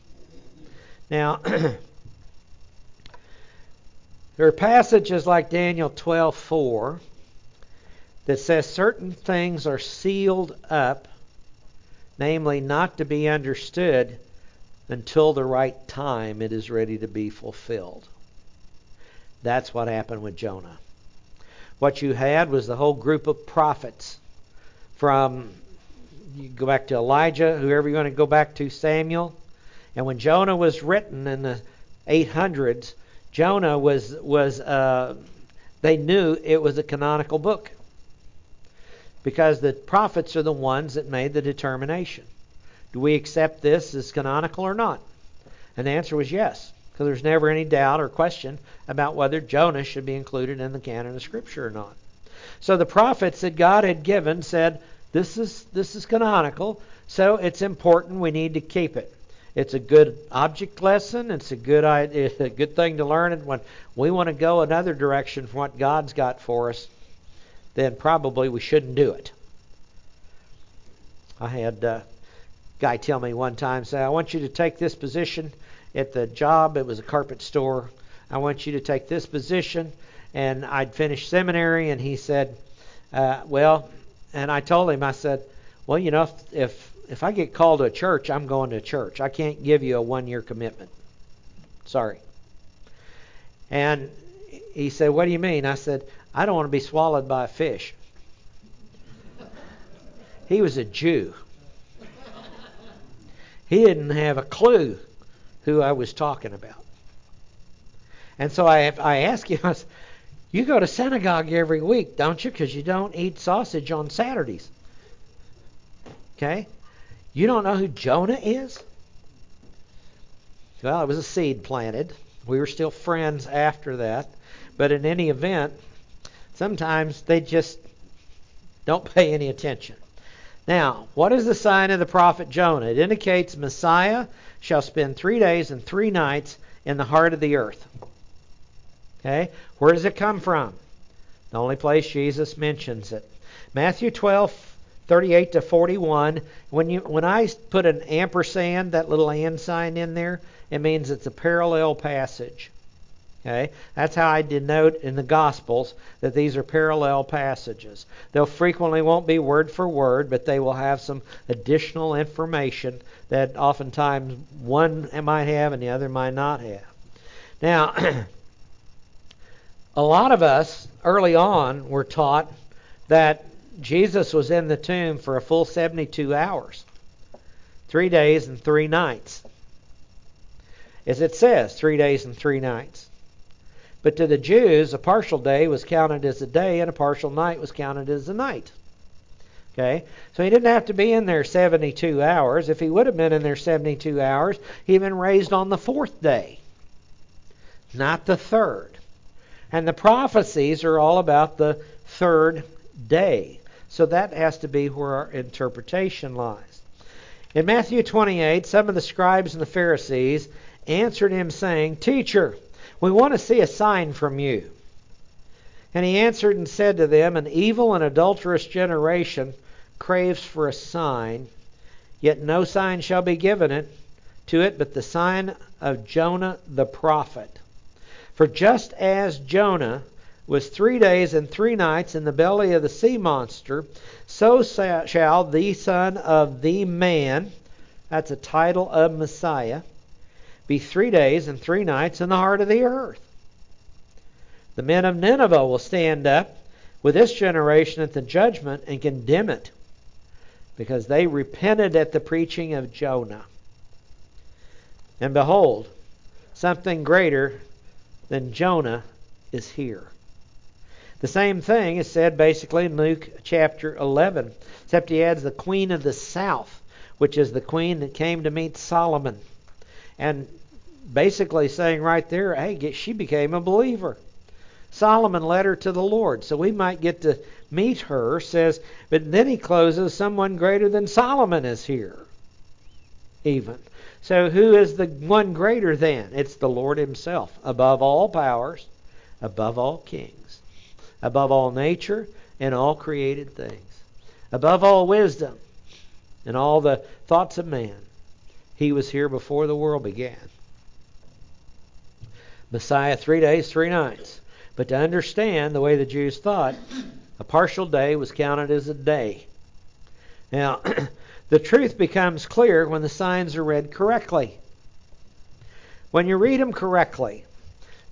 Now, 1.09 1.37
there 1.44 1.79
are 4.41 4.50
passages 4.50 5.29
like 5.29 5.49
Daniel 5.49 5.89
12:4 5.89 6.99
that 8.27 8.41
says 8.41 8.67
certain 8.67 9.12
things 9.12 9.65
are 9.69 9.79
sealed 9.79 10.56
up, 10.69 11.06
namely 12.19 12.61
not 12.61 12.99
to 12.99 13.05
be 13.05 13.29
understood 13.29 14.19
until 14.88 15.33
the 15.33 15.45
right 15.45 15.77
time 15.87 16.43
it 16.43 16.53
is 16.53 16.69
ready 16.69 16.99
to 16.99 17.06
be 17.06 17.31
fulfilled. 17.31 18.09
That's 19.45 19.73
what 19.73 19.87
happened 19.87 20.21
with 20.21 20.35
Jonah. 20.35 20.81
What 21.79 22.03
you 22.03 22.12
had 22.12 22.50
was 22.50 22.67
the 22.67 22.75
whole 22.75 22.95
group 22.95 23.29
of 23.29 23.47
prophets 23.47 24.19
from 24.97 25.50
you 26.34 26.49
go 26.49 26.67
back 26.67 26.88
to 26.88 26.94
Elijah, 26.94 27.58
whoever 27.58 27.88
you 27.88 27.94
want 27.94 28.06
to 28.06 28.11
go 28.11 28.26
back 28.26 28.55
to, 28.56 28.70
Samuel. 28.70 29.34
And 29.94 30.06
when 30.06 30.19
Jonah 30.19 30.56
was 30.56 30.82
written 30.82 31.26
in 31.26 31.43
the 31.43 31.61
800s, 32.08 32.94
Jonah 33.31 33.79
was 33.79 34.14
was 34.14 34.61
uh, 34.61 35.14
they 35.81 35.96
knew 35.96 36.37
it 36.43 36.61
was 36.61 36.79
a 36.79 36.82
canonical 36.82 37.38
book 37.38 37.70
because 39.23 39.61
the 39.61 39.73
prophets 39.73 40.37
are 40.37 40.43
the 40.43 40.52
ones 40.52 40.94
that 40.94 41.06
made 41.06 41.32
the 41.32 41.43
determination. 41.43 42.25
Do 42.93 43.00
we 43.00 43.14
accept 43.14 43.62
this 43.62 43.94
as 43.94 44.12
canonical 44.12 44.64
or 44.64 44.75
not? 44.75 45.00
And 45.76 45.87
the 45.87 45.93
answer 45.93 46.17
was 46.17 46.31
yes, 46.31 46.73
because 46.93 47.06
there's 47.06 47.25
never 47.25 47.49
any 47.49 47.64
doubt 47.64 48.00
or 48.00 48.08
question 48.08 48.58
about 48.87 49.14
whether 49.14 49.40
Jonah 49.40 49.85
should 49.85 50.05
be 50.05 50.14
included 50.14 50.61
in 50.61 50.73
the 50.73 50.81
canon 50.81 51.17
of 51.17 51.23
Scripture 51.23 51.67
or 51.67 51.70
not. 51.70 51.96
So 52.61 52.76
the 52.76 52.87
prophets 52.87 53.40
that 53.40 53.56
God 53.56 53.85
had 53.85 54.02
given 54.02 54.43
said, 54.43 54.82
this 55.12 55.38
is 55.38 55.64
this 55.73 55.94
is 55.94 56.06
canonical, 56.06 56.81
so 57.06 57.37
it's 57.37 57.62
important. 57.62 58.20
We 58.20 58.31
need 58.31 58.55
to 58.55 58.61
keep 58.61 58.97
it. 58.97 59.14
It's 59.55 59.75
a 59.75 59.79
good 59.79 60.19
object 60.31 60.81
lesson. 60.81 61.31
It's 61.31 61.53
a 61.53 61.56
good 61.56 61.85
it's 62.14 62.41
a 62.41 62.49
good 62.49 62.75
thing 62.75 62.97
to 62.97 63.05
learn. 63.05 63.32
And 63.32 63.47
when 63.47 63.61
we 63.94 64.11
want 64.11 64.29
to 64.29 64.32
go 64.32 64.62
another 64.62 64.94
direction 64.94 65.47
from 65.47 65.59
what 65.59 65.79
God's 65.79 66.14
got 66.14 66.41
for 66.41 66.70
us, 66.70 66.88
then 67.75 67.97
probably 67.97 68.49
we 68.49 68.61
shouldn't 68.61 68.94
do 68.94 69.12
it. 69.12 69.32
I 71.41 71.49
had 71.49 71.82
a 71.85 72.05
guy 72.79 72.97
tell 72.97 73.20
me 73.20 73.35
one 73.35 73.56
time, 73.56 73.85
say, 73.85 74.00
I 74.00 74.09
want 74.11 74.32
you 74.32 74.41
to 74.41 74.49
take 74.49 74.79
this 74.79 74.94
position 74.94 75.53
at 75.94 76.12
the 76.12 76.26
job. 76.26 76.76
It 76.76 76.87
was 76.87 76.99
a 76.99 77.03
carpet 77.03 77.43
store. 77.43 77.91
I 78.31 78.38
want 78.38 78.67
you 78.67 78.73
to 78.73 78.81
take 78.81 79.09
this 79.09 79.26
position. 79.26 79.93
And 80.35 80.64
I'd 80.64 80.94
finished 80.94 81.29
seminary, 81.29 81.91
and 81.91 82.00
he 82.00 82.17
said, 82.17 82.56
uh, 83.12 83.43
Well, 83.47 83.91
and 84.32 84.50
I 84.50 84.61
told 84.61 84.90
him, 84.90 85.02
I 85.02 85.12
said, 85.12 85.43
well, 85.87 85.99
you 85.99 86.11
know, 86.11 86.23
if, 86.23 86.55
if 86.55 86.93
if 87.08 87.23
I 87.23 87.32
get 87.32 87.52
called 87.52 87.81
to 87.81 87.84
a 87.84 87.90
church, 87.90 88.31
I'm 88.31 88.46
going 88.46 88.70
to 88.70 88.81
church. 88.81 89.20
I 89.20 89.29
can't 89.29 89.62
give 89.62 89.82
you 89.82 89.99
a 89.99 90.02
one 90.02 90.26
year 90.26 90.40
commitment. 90.40 90.90
Sorry. 91.84 92.19
And 93.70 94.11
he 94.73 94.90
said, 94.90 95.11
What 95.11 95.26
do 95.26 95.31
you 95.31 95.38
mean? 95.38 95.67
I 95.67 95.75
said, 95.75 96.05
I 96.34 96.46
don't 96.46 96.55
want 96.55 96.67
to 96.67 96.70
be 96.73 96.81
swallowed 96.81 97.29
by 97.29 97.44
a 97.44 97.49
fish. 97.49 97.94
he 100.49 100.62
was 100.62 100.76
a 100.78 100.85
Jew. 100.85 101.35
He 103.69 103.85
didn't 103.85 104.11
have 104.11 104.38
a 104.38 104.43
clue 104.43 104.99
who 105.64 105.82
I 105.82 105.93
was 105.93 106.12
talking 106.12 106.52
about. 106.52 106.82
And 108.38 108.50
so 108.50 108.67
I, 108.67 108.90
I 108.99 109.17
asked 109.19 109.49
him, 109.49 109.61
I 109.64 109.73
said, 109.75 109.88
you 110.52 110.66
go 110.66 110.78
to 110.78 110.87
synagogue 110.87 111.50
every 111.50 111.81
week, 111.81 112.16
don't 112.16 112.44
you? 112.44 112.50
Because 112.50 112.75
you 112.75 112.82
don't 112.82 113.16
eat 113.16 113.40
sausage 113.40 113.90
on 113.90 114.10
Saturdays. 114.10 114.69
Okay? 116.37 116.69
You 117.32 117.46
don't 117.46 117.64
know 117.64 117.76
who 117.76 117.88
Jonah 117.88 118.38
is? 118.40 118.78
Well, 120.82 121.02
it 121.02 121.09
was 121.09 121.18
a 121.18 121.23
seed 121.23 121.64
planted. 121.64 122.12
We 122.47 122.59
were 122.59 122.66
still 122.66 122.90
friends 122.90 123.47
after 123.47 123.97
that. 123.99 124.28
But 124.76 124.92
in 124.92 125.06
any 125.06 125.30
event, 125.30 125.73
sometimes 126.54 127.23
they 127.23 127.40
just 127.40 127.78
don't 128.85 129.04
pay 129.14 129.32
any 129.32 129.49
attention. 129.49 129.97
Now, 130.68 131.06
what 131.14 131.32
is 131.32 131.47
the 131.47 131.54
sign 131.54 131.90
of 131.90 131.99
the 131.99 132.06
prophet 132.06 132.50
Jonah? 132.50 132.87
It 132.87 132.99
indicates 132.99 133.56
Messiah 133.56 134.26
shall 134.61 134.82
spend 134.82 135.16
three 135.16 135.38
days 135.38 135.71
and 135.71 135.85
three 135.85 136.11
nights 136.11 136.59
in 136.85 136.97
the 136.97 137.04
heart 137.04 137.32
of 137.32 137.40
the 137.40 137.56
earth. 137.56 137.87
Okay? 139.25 139.50
Where 139.79 139.93
does 139.93 140.05
it 140.05 140.17
come 140.17 140.41
from? 140.41 140.75
The 141.50 141.59
only 141.59 141.76
place 141.76 142.09
Jesus 142.09 142.57
mentions 142.57 143.12
it. 143.12 143.29
Matthew 143.75 144.11
12, 144.11 144.52
38 145.07 145.52
to 145.52 145.61
41. 145.61 146.41
When 146.71 146.91
you 146.91 147.00
when 147.00 147.25
I 147.25 147.49
put 147.71 147.87
an 147.87 148.02
ampersand, 148.02 148.93
that 148.93 149.09
little 149.09 149.31
and 149.31 149.61
sign 149.61 149.97
in 149.97 150.14
there, 150.14 150.41
it 150.71 150.81
means 150.81 151.11
it's 151.11 151.26
a 151.26 151.31
parallel 151.31 151.95
passage. 151.95 152.71
Okay? 153.45 153.71
That's 153.95 154.14
how 154.14 154.29
I 154.29 154.43
denote 154.43 155.02
in 155.02 155.17
the 155.17 155.23
Gospels 155.23 155.95
that 156.21 156.35
these 156.35 156.57
are 156.57 156.62
parallel 156.62 157.25
passages. 157.25 158.07
They'll 158.31 158.47
frequently 158.47 159.02
won't 159.02 159.26
be 159.26 159.38
word 159.38 159.71
for 159.71 159.88
word, 159.88 160.31
but 160.31 160.47
they 160.47 160.61
will 160.61 160.75
have 160.75 161.00
some 161.00 161.23
additional 161.49 162.14
information 162.14 163.00
that 163.31 163.57
oftentimes 163.57 164.38
one 164.61 165.09
might 165.23 165.45
have 165.45 165.73
and 165.73 165.83
the 165.83 165.88
other 165.88 166.09
might 166.09 166.35
not 166.35 166.61
have. 166.61 166.85
Now, 167.61 167.95
a 169.94 170.02
lot 170.02 170.32
of 170.32 170.42
us 170.42 170.88
early 171.04 171.34
on 171.34 171.88
were 171.88 172.04
taught 172.04 172.50
that 173.08 173.44
Jesus 173.80 174.32
was 174.32 174.50
in 174.50 174.68
the 174.68 174.76
tomb 174.76 175.18
for 175.18 175.37
a 175.37 175.42
full 175.42 175.64
72 175.64 176.34
hours, 176.34 176.84
three 177.88 178.08
days 178.08 178.49
and 178.49 178.62
three 178.62 178.88
nights. 178.88 179.42
As 181.06 181.20
it 181.20 181.34
says, 181.34 181.75
three 181.75 181.96
days 181.96 182.25
and 182.25 182.37
three 182.37 182.61
nights. 182.61 183.06
But 184.02 184.16
to 184.16 184.26
the 184.26 184.38
Jews, 184.38 184.94
a 184.94 184.99
partial 184.99 185.38
day 185.38 185.68
was 185.68 185.84
counted 185.84 186.25
as 186.25 186.40
a 186.42 186.46
day, 186.46 186.80
and 186.80 186.88
a 186.88 186.92
partial 186.92 187.30
night 187.30 187.61
was 187.61 187.72
counted 187.72 188.08
as 188.08 188.28
a 188.28 188.34
night. 188.34 188.70
Okay? 189.75 190.04
So 190.34 190.42
he 190.42 190.50
didn't 190.50 190.72
have 190.72 190.87
to 190.87 190.92
be 190.92 191.12
in 191.12 191.26
there 191.26 191.44
72 191.44 192.22
hours. 192.22 192.68
If 192.68 192.80
he 192.80 192.90
would 192.90 193.06
have 193.06 193.16
been 193.16 193.32
in 193.32 193.42
there 193.42 193.56
72 193.56 194.20
hours, 194.20 194.58
he'd 194.84 194.99
been 194.99 195.16
raised 195.16 195.52
on 195.52 195.68
the 195.68 195.78
fourth 195.78 196.20
day, 196.20 196.58
not 197.94 198.26
the 198.26 198.37
third. 198.37 198.99
And 199.73 199.88
the 199.88 199.95
prophecies 199.95 200.85
are 200.85 200.99
all 200.99 201.19
about 201.19 201.57
the 201.57 201.83
third 202.07 202.62
day. 203.09 203.59
So 203.88 204.07
that 204.07 204.33
has 204.33 204.59
to 204.59 204.69
be 204.69 204.88
where 204.88 205.14
our 205.14 205.31
interpretation 205.31 206.35
lies. 206.35 206.81
In 207.55 207.67
Matthew 207.67 208.02
28, 208.02 208.67
some 208.67 208.88
of 208.88 208.95
the 208.95 209.00
scribes 209.00 209.55
and 209.55 209.61
the 209.61 209.67
Pharisees 209.67 210.49
answered 210.87 211.33
him, 211.33 211.50
saying, 211.50 211.97
Teacher, 211.97 212.57
we 213.00 213.11
want 213.11 213.33
to 213.33 213.38
see 213.38 213.61
a 213.61 213.67
sign 213.67 214.12
from 214.12 214.38
you. 214.38 214.71
And 215.95 216.05
he 216.05 216.19
answered 216.19 216.57
and 216.57 216.69
said 216.69 216.99
to 216.99 217.07
them, 217.07 217.37
An 217.37 217.47
evil 217.47 217.95
and 217.95 218.05
adulterous 218.05 218.67
generation 218.67 219.55
craves 219.99 220.43
for 220.43 220.69
a 220.69 220.73
sign, 220.73 221.49
yet 222.21 222.38
no 222.38 222.64
sign 222.64 223.00
shall 223.00 223.23
be 223.23 223.37
given 223.37 223.71
it 223.71 223.88
to 224.47 224.61
it 224.61 224.79
but 224.79 224.95
the 224.95 225.02
sign 225.02 225.55
of 225.81 226.07
Jonah 226.07 226.59
the 226.67 226.87
prophet. 226.87 227.59
For 228.42 228.49
just 228.49 228.92
as 228.94 229.38
Jonah 229.38 230.02
was 230.49 230.68
three 230.68 230.99
days 230.99 231.32
and 231.32 231.49
three 231.49 231.76
nights 231.76 232.16
in 232.16 232.25
the 232.25 232.32
belly 232.32 232.72
of 232.72 232.82
the 232.82 232.88
sea 232.88 233.16
monster, 233.16 233.84
so 234.26 234.64
shall 234.64 235.44
the 235.44 235.75
Son 235.75 236.16
of 236.16 236.61
the 236.61 236.84
Man, 236.84 237.52
that's 238.08 238.32
a 238.32 238.37
title 238.37 238.90
of 238.90 239.16
Messiah, 239.16 239.82
be 240.66 240.80
three 240.80 241.12
days 241.12 241.46
and 241.46 241.61
three 241.61 241.84
nights 241.84 242.20
in 242.20 242.30
the 242.30 242.37
heart 242.37 242.61
of 242.61 242.66
the 242.66 242.82
earth. 242.82 243.20
The 244.75 244.82
men 244.82 245.04
of 245.04 245.14
Nineveh 245.14 245.64
will 245.64 245.78
stand 245.78 246.26
up 246.26 246.56
with 247.00 247.14
this 247.14 247.32
generation 247.32 248.02
at 248.02 248.12
the 248.12 248.22
judgment 248.22 248.82
and 248.88 249.00
condemn 249.00 249.50
it, 249.50 249.70
because 250.76 251.06
they 251.06 251.28
repented 251.28 251.94
at 251.94 252.11
the 252.11 252.18
preaching 252.18 252.75
of 252.75 252.92
Jonah. 252.92 253.44
And 255.20 255.32
behold, 255.32 255.87
something 256.54 257.04
greater 257.04 257.61
than 258.33 258.55
Jonah 258.55 259.03
is 259.53 259.69
here. 259.69 260.09
The 261.21 261.29
same 261.29 261.61
thing 261.61 261.99
is 261.99 262.11
said 262.11 262.39
basically 262.39 262.87
in 262.87 262.97
Luke 262.97 263.29
chapter 263.45 263.95
11, 263.95 264.51
except 264.85 265.11
he 265.11 265.23
adds 265.23 265.43
the 265.43 265.51
queen 265.51 265.91
of 265.91 266.03
the 266.03 266.15
south, 266.15 266.81
which 267.19 267.37
is 267.37 267.53
the 267.53 267.61
queen 267.61 268.01
that 268.01 268.15
came 268.15 268.45
to 268.45 268.51
meet 268.51 268.79
Solomon. 268.79 269.39
And 270.19 270.49
basically 271.12 271.69
saying 271.69 272.01
right 272.01 272.27
there, 272.31 272.55
hey, 272.55 272.93
she 272.93 273.12
became 273.12 273.53
a 273.53 273.61
believer. 273.61 274.17
Solomon 274.93 275.43
led 275.43 275.67
her 275.67 275.77
to 275.77 275.93
the 275.93 276.03
Lord, 276.03 276.43
so 276.43 276.57
we 276.57 276.73
might 276.73 277.03
get 277.03 277.21
to 277.23 277.39
meet 277.71 278.01
her, 278.01 278.41
says, 278.41 278.81
but 279.11 279.31
then 279.31 279.47
he 279.47 279.59
closes, 279.59 280.15
someone 280.15 280.57
greater 280.57 280.89
than 280.89 281.07
Solomon 281.07 281.67
is 281.67 281.85
here. 281.85 282.19
Even. 283.44 283.78
So 284.20 284.50
who 284.50 284.76
is 284.76 284.96
the 284.96 285.06
one 285.06 285.52
greater 285.52 285.96
than? 285.96 286.30
It's 286.32 286.56
the 286.56 286.68
Lord 286.68 286.99
Himself, 286.99 287.58
above 287.64 288.02
all 288.02 288.28
powers, 288.28 288.87
above 289.40 289.78
all 289.78 289.99
kings 289.99 290.42
above 291.22 291.52
all 291.52 291.70
nature 291.70 292.26
and 292.58 292.75
all 292.75 292.94
created 292.94 293.54
things, 293.54 294.02
above 294.50 294.82
all 294.82 295.06
wisdom 295.06 295.56
and 296.44 296.56
all 296.56 296.80
the 296.80 296.96
thoughts 297.26 297.58
of 297.58 297.66
man. 297.66 297.96
He 298.76 298.92
was 298.92 299.08
here 299.08 299.28
before 299.28 299.66
the 299.66 299.76
world 299.76 300.02
began. 300.02 300.37
Messiah, 302.72 303.16
three 303.16 303.40
days, 303.40 303.70
three 303.70 303.90
nights. 303.90 304.40
But 304.75 304.88
to 304.88 304.96
understand 304.96 305.75
the 305.75 305.80
way 305.80 305.96
the 305.96 306.06
Jews 306.06 306.38
thought, 306.38 306.75
a 307.38 307.44
partial 307.44 307.87
day 307.87 308.16
was 308.16 308.32
counted 308.32 308.70
as 308.70 308.88
a 308.88 308.94
day. 308.94 309.46
Now, 310.50 310.80
the 311.52 311.59
truth 311.59 311.99
becomes 311.99 312.47
clear 312.47 312.88
when 312.88 313.02
the 313.02 313.11
signs 313.11 313.56
are 313.56 313.62
read 313.62 313.92
correctly. 313.92 314.56
When 316.11 316.26
you 316.26 316.38
read 316.38 316.59
them 316.59 316.73
correctly, 316.73 317.44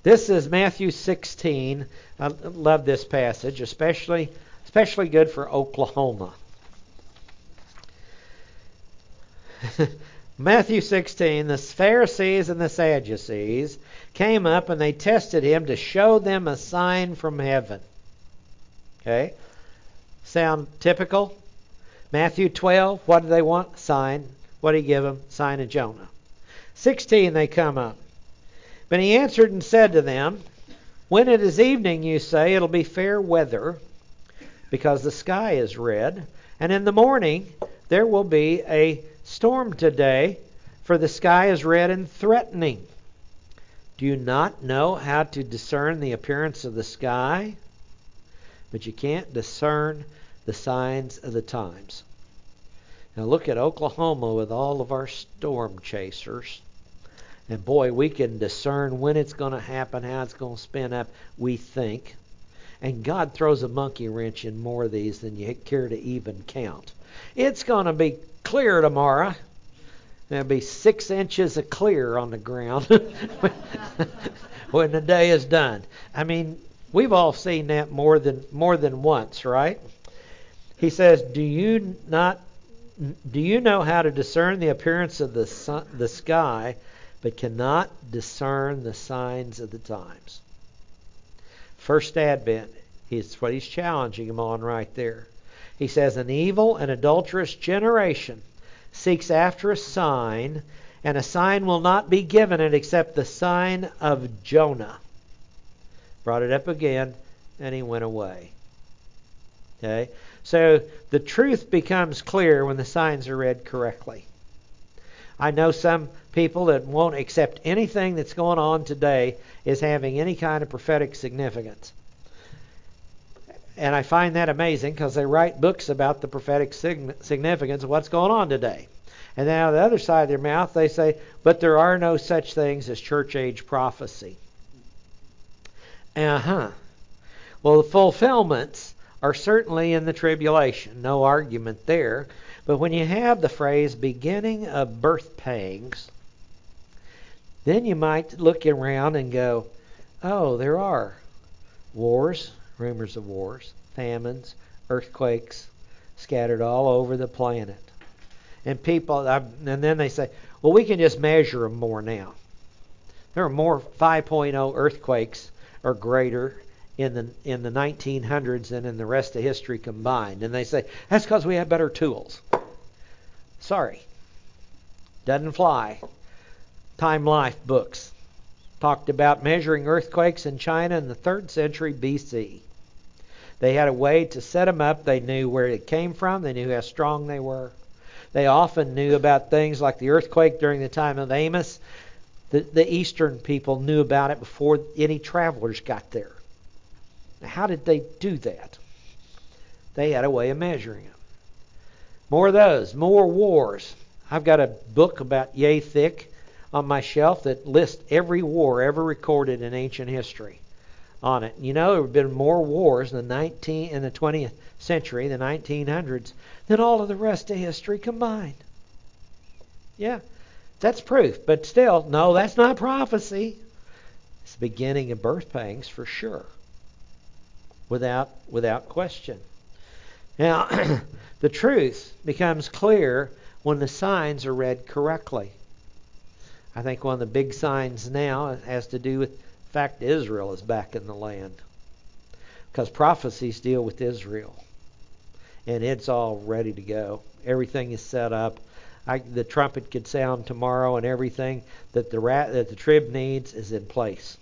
this 0.03 0.29
is 0.29 0.51
Matthew 0.51 0.91
16. 0.91 1.87
I 2.19 2.27
love 2.27 2.85
this 2.85 3.03
passage, 3.03 3.63
especially 3.63 4.29
especially 4.67 5.09
good 5.09 5.31
for 5.31 5.51
Oklahoma. 5.51 6.35
Matthew 10.37 10.83
16, 10.83 11.47
the 11.47 11.57
Pharisees 11.57 12.51
and 12.51 12.61
the 12.61 12.69
Sadducees 12.69 13.79
came 14.13 14.45
up 14.45 14.69
and 14.69 14.79
they 14.79 14.93
tested 14.93 15.45
him 15.45 15.65
to 15.65 15.77
show 15.77 16.19
them 16.19 16.47
a 16.47 16.59
sign 16.59 17.15
from 17.15 17.39
heaven. 17.39 17.81
Okay? 19.01 19.33
Sound 20.25 20.67
typical? 20.79 21.35
Matthew 22.13 22.49
12, 22.49 23.01
what 23.07 23.23
do 23.23 23.29
they 23.29 23.43
want? 23.43 23.79
Sign. 23.79 24.29
What 24.61 24.73
do 24.73 24.79
he 24.79 24.83
give 24.83 25.05
them? 25.05 25.21
Sign 25.29 25.61
of 25.61 25.69
Jonah. 25.69 26.09
16, 26.75 27.33
they 27.33 27.47
come 27.47 27.79
up. 27.79 27.97
But 28.89 29.01
he 29.01 29.17
answered 29.17 29.53
and 29.53 29.63
said 29.63 29.93
to 29.93 30.03
them, 30.03 30.41
When 31.09 31.29
it 31.29 31.41
is 31.41 31.61
evening, 31.61 32.03
you 32.03 32.19
say, 32.19 32.55
it'll 32.55 32.67
be 32.67 32.83
fair 32.83 33.21
weather, 33.21 33.79
because 34.71 35.03
the 35.03 35.13
sky 35.13 35.53
is 35.53 35.79
red, 35.79 36.27
and 36.59 36.73
in 36.73 36.85
the 36.85 36.93
morning 36.93 37.53
there 37.89 38.07
will 38.07 38.25
be 38.25 38.63
a 38.63 39.05
storm 39.23 39.73
today, 39.75 40.39
for 40.83 40.99
the 40.99 41.09
sky 41.09 41.51
is 41.51 41.65
red 41.65 41.91
and 41.91 42.11
threatening. 42.11 42.85
Do 43.99 44.07
you 44.07 44.17
not 44.17 44.65
know 44.65 44.97
how 44.97 45.23
to 45.25 45.45
discern 45.45 46.01
the 46.01 46.13
appearance 46.13 46.65
of 46.65 46.75
the 46.75 46.83
sky? 46.83 47.55
But 48.73 48.87
you 48.87 48.93
can't 48.93 49.33
discern 49.33 50.05
the 50.47 50.53
signs 50.53 51.19
of 51.19 51.33
the 51.33 51.43
times. 51.43 52.03
Now 53.17 53.25
look 53.25 53.49
at 53.49 53.59
Oklahoma 53.59 54.35
with 54.35 54.51
all 54.51 54.81
of 54.81 54.93
our 54.93 55.07
storm 55.07 55.79
chasers. 55.81 56.61
And 57.49 57.65
boy, 57.65 57.93
we 57.93 58.09
can 58.09 58.39
discern 58.39 59.01
when 59.01 59.17
it's 59.17 59.33
going 59.33 59.53
to 59.53 59.61
happen, 59.61 60.05
how 60.05 60.23
it's 60.23 60.35
going 60.35 60.57
to 60.57 60.63
spin 60.63 60.93
up, 60.93 61.09
we 61.37 61.57
think. 61.57 62.15
And 62.81 63.03
God 63.03 63.35
throws 63.35 63.63
a 63.63 63.69
monkey 63.69 64.09
wrench 64.09 64.45
in 64.45 64.61
more 64.61 64.85
of 64.85 64.93
these 64.93 65.19
than 65.19 65.37
you 65.37 65.55
care 65.55 65.89
to 65.89 65.99
even 65.99 66.45
count. 66.47 66.93
It's 67.35 67.65
going 67.65 67.87
to 67.87 67.93
be 67.93 68.17
clear 68.45 68.81
tomorrow. 68.81 69.35
There'll 70.29 70.47
be 70.47 70.61
six 70.61 71.11
inches 71.11 71.57
of 71.57 71.69
clear 71.69 72.17
on 72.17 72.31
the 72.31 72.39
ground 72.39 72.85
when 74.71 74.93
the 74.93 75.01
day 75.01 75.31
is 75.31 75.45
done. 75.45 75.83
I 76.15 76.23
mean, 76.23 76.57
we've 76.93 77.13
all 77.13 77.33
seen 77.33 77.67
that 77.67 77.91
more 77.91 78.21
than 78.21 78.45
more 78.53 78.77
than 78.77 79.03
once, 79.03 79.45
right? 79.45 79.81
He 80.81 80.89
says, 80.89 81.21
"Do 81.21 81.43
you 81.43 81.97
not? 82.09 82.41
Do 83.31 83.39
you 83.39 83.61
know 83.61 83.83
how 83.83 84.01
to 84.01 84.11
discern 84.11 84.61
the 84.61 84.69
appearance 84.69 85.21
of 85.21 85.35
the 85.35 85.47
sun, 85.47 85.87
the 85.93 86.09
sky?" 86.09 86.77
but 87.21 87.37
cannot 87.37 87.91
discern 88.11 88.83
the 88.83 88.95
signs 88.95 89.61
of 89.61 89.71
the 89.71 89.79
times. 89.79 90.41
First 91.77 92.17
Advent 92.17 92.71
is 93.11 93.35
what 93.43 93.53
he's 93.53 93.67
challenging 93.67 94.27
him 94.27 94.41
on 94.41 94.63
right 94.63 94.89
there. 94.95 95.27
He 95.79 95.87
says, 95.87 96.17
An 96.17 96.31
evil 96.31 96.77
and 96.77 96.91
adulterous 96.91 97.55
generation 97.55 98.41
seeks 98.93 99.31
after 99.31 99.71
a 99.71 99.77
sign, 99.77 100.63
and 101.05 101.19
a 101.19 101.23
sign 101.23 101.67
will 101.67 101.81
not 101.81 102.09
be 102.09 102.23
given 102.23 102.61
it 102.61 102.73
except 102.73 103.15
the 103.15 103.27
sign 103.27 103.91
of 104.01 104.43
Jonah. 104.43 104.99
Brought 106.25 106.43
it 106.43 106.53
up 106.53 106.69
again, 106.69 107.15
and 107.59 107.75
he 107.75 107.83
went 107.83 108.05
away. 108.05 108.53
Okay? 109.79 110.09
So 110.43 110.81
the 111.11 111.19
truth 111.19 111.71
becomes 111.71 112.23
clear 112.23 112.65
when 112.65 112.77
the 112.77 112.85
signs 112.85 113.29
are 113.29 113.37
read 113.37 113.65
correctly. 113.65 114.25
I 115.39 115.51
know 115.51 115.71
some 115.71 116.09
people 116.33 116.67
that 116.67 116.85
won't 116.85 117.15
accept 117.15 117.61
anything 117.65 118.15
that's 118.15 118.35
going 118.35 118.59
on 118.59 118.85
today 118.85 119.37
is 119.65 119.81
having 119.81 120.21
any 120.21 120.35
kind 120.35 120.63
of 120.63 120.69
prophetic 120.69 121.15
significance. 121.15 121.93
And 123.77 123.95
I 123.95 124.03
find 124.03 124.37
that 124.37 124.51
amazing 124.51 124.93
because 124.93 125.15
they 125.15 125.25
write 125.25 125.61
books 125.61 125.89
about 125.89 126.21
the 126.21 126.29
prophetic 126.29 126.75
significance 126.75 127.83
of 127.83 127.89
what's 127.89 128.11
going 128.11 128.31
on 128.31 128.49
today. 128.51 128.89
And 129.37 129.49
then 129.49 129.63
on 129.63 129.73
the 129.73 129.81
other 129.81 129.99
side 129.99 130.25
of 130.25 130.29
their 130.29 130.39
mouth, 130.39 130.75
they 130.75 130.89
say, 130.89 131.17
but 131.43 131.61
there 131.61 131.79
are 131.79 131.97
no 131.97 132.17
such 132.19 132.53
things 132.53 132.91
as 132.91 133.01
church 133.01 133.37
age 133.37 133.67
prophecy. 133.67 134.37
Uh 136.15 136.39
huh. 136.39 136.71
Well, 137.63 137.83
the 137.83 137.89
fulfillments 137.89 138.95
are 139.23 139.35
certainly 139.35 139.93
in 139.93 140.05
the 140.05 140.13
tribulation. 140.13 141.03
No 141.03 141.25
argument 141.25 141.87
there. 141.87 142.29
But 142.67 142.79
when 142.79 142.93
you 142.93 143.05
have 143.05 143.41
the 143.41 143.49
phrase 143.49 143.95
beginning 143.95 144.67
of 144.67 145.01
birth 145.01 145.37
pangs, 145.37 146.11
then 147.65 147.85
you 147.85 147.95
might 147.95 148.39
look 148.39 148.65
around 148.65 149.17
and 149.17 149.33
go, 149.33 149.67
oh, 150.23 150.57
there 150.57 150.79
are 150.79 151.17
wars, 151.95 152.51
rumors 152.79 153.17
of 153.17 153.27
wars, 153.27 153.73
famines, 153.95 154.55
earthquakes 154.89 155.67
scattered 156.17 156.61
all 156.63 156.89
over 156.89 157.17
the 157.17 157.29
planet. 157.29 157.83
And 158.65 158.83
people, 158.83 159.27
and 159.27 159.83
then 159.83 159.97
they 159.97 160.09
say, 160.09 160.31
well, 160.63 160.73
we 160.73 160.85
can 160.85 160.99
just 160.99 161.19
measure 161.19 161.61
them 161.61 161.77
more 161.77 162.03
now. 162.03 162.35
There 163.35 163.45
are 163.45 163.51
more 163.51 163.81
5.0 163.81 164.73
earthquakes 164.75 165.51
or 165.83 165.95
greater 165.95 166.55
in 167.01 167.15
the 167.15 167.27
in 167.45 167.63
the 167.63 167.71
1900s 167.71 168.69
than 168.69 168.85
in 168.85 168.99
the 168.99 169.07
rest 169.07 169.35
of 169.37 169.43
history 169.43 169.79
combined. 169.79 170.43
And 170.43 170.55
they 170.55 170.65
say 170.65 170.85
that's 171.09 171.25
because 171.25 171.47
we 171.47 171.57
have 171.57 171.69
better 171.69 171.89
tools. 171.89 172.41
Sorry. 173.61 174.01
Doesn't 175.25 175.53
fly. 175.53 176.01
Time 176.99 177.25
Life 177.25 177.57
books 177.67 178.13
talked 178.81 179.09
about 179.09 179.45
measuring 179.45 179.87
earthquakes 179.87 180.47
in 180.47 180.59
China 180.59 180.97
in 180.99 181.09
the 181.09 181.15
3rd 181.15 181.51
century 181.51 181.93
BC. 181.93 182.59
They 183.59 183.75
had 183.75 183.89
a 183.89 183.93
way 183.93 184.25
to 184.27 184.41
set 184.41 184.65
them 184.65 184.81
up. 184.81 185.05
They 185.05 185.21
knew 185.21 185.49
where 185.49 185.67
it 185.67 185.87
came 185.87 186.15
from. 186.15 186.43
They 186.43 186.55
knew 186.55 186.73
how 186.73 186.81
strong 186.81 187.27
they 187.27 187.41
were. 187.41 187.71
They 188.33 188.47
often 188.47 188.95
knew 188.95 189.15
about 189.15 189.51
things 189.51 189.81
like 189.81 189.99
the 189.99 190.11
earthquake 190.11 190.61
during 190.61 190.81
the 190.81 190.89
time 190.89 191.19
of 191.19 191.31
Amos. 191.31 191.79
The, 192.51 192.61
the 192.61 192.93
eastern 192.93 193.39
people 193.39 193.81
knew 193.81 194.01
about 194.01 194.31
it 194.31 194.41
before 194.41 194.81
any 194.97 195.19
travelers 195.19 195.81
got 195.81 196.11
there. 196.11 196.33
Now, 197.41 197.49
how 197.49 197.67
did 197.67 197.85
they 197.85 198.03
do 198.21 198.39
that? 198.39 198.79
They 199.95 200.11
had 200.13 200.25
a 200.25 200.31
way 200.31 200.51
of 200.51 200.59
measuring 200.59 201.05
them. 201.05 201.15
More 202.31 202.49
of 202.49 202.55
those, 202.55 202.95
more 202.95 203.27
wars. 203.27 203.95
I've 204.31 204.45
got 204.45 204.61
a 204.61 204.77
book 204.95 205.21
about 205.21 205.57
yay 205.57 205.81
thick 205.81 206.33
on 206.73 206.87
my 206.87 207.01
shelf 207.01 207.43
that 207.45 207.67
lists 207.67 208.03
every 208.11 208.43
war 208.43 208.83
ever 208.83 209.03
recorded 209.03 209.63
in 209.63 209.75
ancient 209.75 210.09
history 210.09 210.61
on 211.23 211.45
it. 211.45 211.55
You 211.59 211.73
know, 211.73 211.93
there 211.93 212.03
have 212.03 212.13
been 212.13 212.33
more 212.33 212.65
wars 212.65 213.13
in 213.13 213.17
the 213.17 213.23
19 213.23 213.91
in 213.91 214.03
the 214.03 214.11
20th 214.11 214.53
century, 214.79 215.29
the 215.29 215.39
1900s, 215.39 216.33
than 216.69 216.81
all 216.81 217.03
of 217.03 217.09
the 217.09 217.17
rest 217.17 217.51
of 217.51 217.57
history 217.57 217.99
combined. 217.99 218.55
Yeah, 219.99 220.21
that's 220.79 221.01
proof. 221.01 221.45
But 221.45 221.67
still, 221.67 222.07
no, 222.09 222.33
that's 222.33 222.57
not 222.57 222.77
prophecy. 222.77 223.57
It's 224.45 224.55
the 224.55 224.61
beginning 224.61 225.13
of 225.13 225.21
birth 225.21 225.53
pangs 225.53 225.89
for 225.89 226.07
sure, 226.07 226.47
without 227.91 228.31
without 228.49 228.89
question. 228.89 229.39
Now, 230.39 230.69
the 231.41 231.51
truth 231.51 232.17
becomes 232.25 232.71
clear 232.71 233.31
when 233.63 233.79
the 233.79 233.89
signs 233.89 234.47
are 234.47 234.55
read 234.55 234.87
correctly. 234.87 235.51
I 236.75 236.83
think 236.83 237.05
one 237.05 237.15
of 237.15 237.21
the 237.21 237.27
big 237.27 237.53
signs 237.53 238.09
now 238.09 238.57
has 238.65 238.87
to 238.89 238.99
do 238.99 239.19
with 239.19 239.37
the 239.37 239.73
fact 239.73 240.03
Israel 240.03 240.53
is 240.55 240.63
back 240.63 240.97
in 240.97 241.07
the 241.07 241.15
land. 241.15 241.55
Because 242.73 242.89
prophecies 242.89 243.61
deal 243.61 243.85
with 243.85 244.01
Israel. 244.01 244.55
And 245.67 245.83
it's 245.85 246.09
all 246.09 246.39
ready 246.39 246.73
to 246.73 246.81
go. 246.81 247.21
Everything 247.45 247.91
is 247.91 248.01
set 248.01 248.33
up. 248.33 248.61
I, 249.07 249.19
the 249.19 249.45
trumpet 249.45 249.91
could 249.91 250.07
sound 250.07 250.47
tomorrow, 250.47 250.97
and 250.97 251.05
everything 251.05 251.63
that 251.93 252.11
the 252.11 252.21
rat, 252.21 252.53
that 252.53 252.69
the 252.69 252.77
trib 252.77 253.11
needs 253.11 253.55
is 253.55 253.73
in 253.73 253.87
place. 253.87 254.37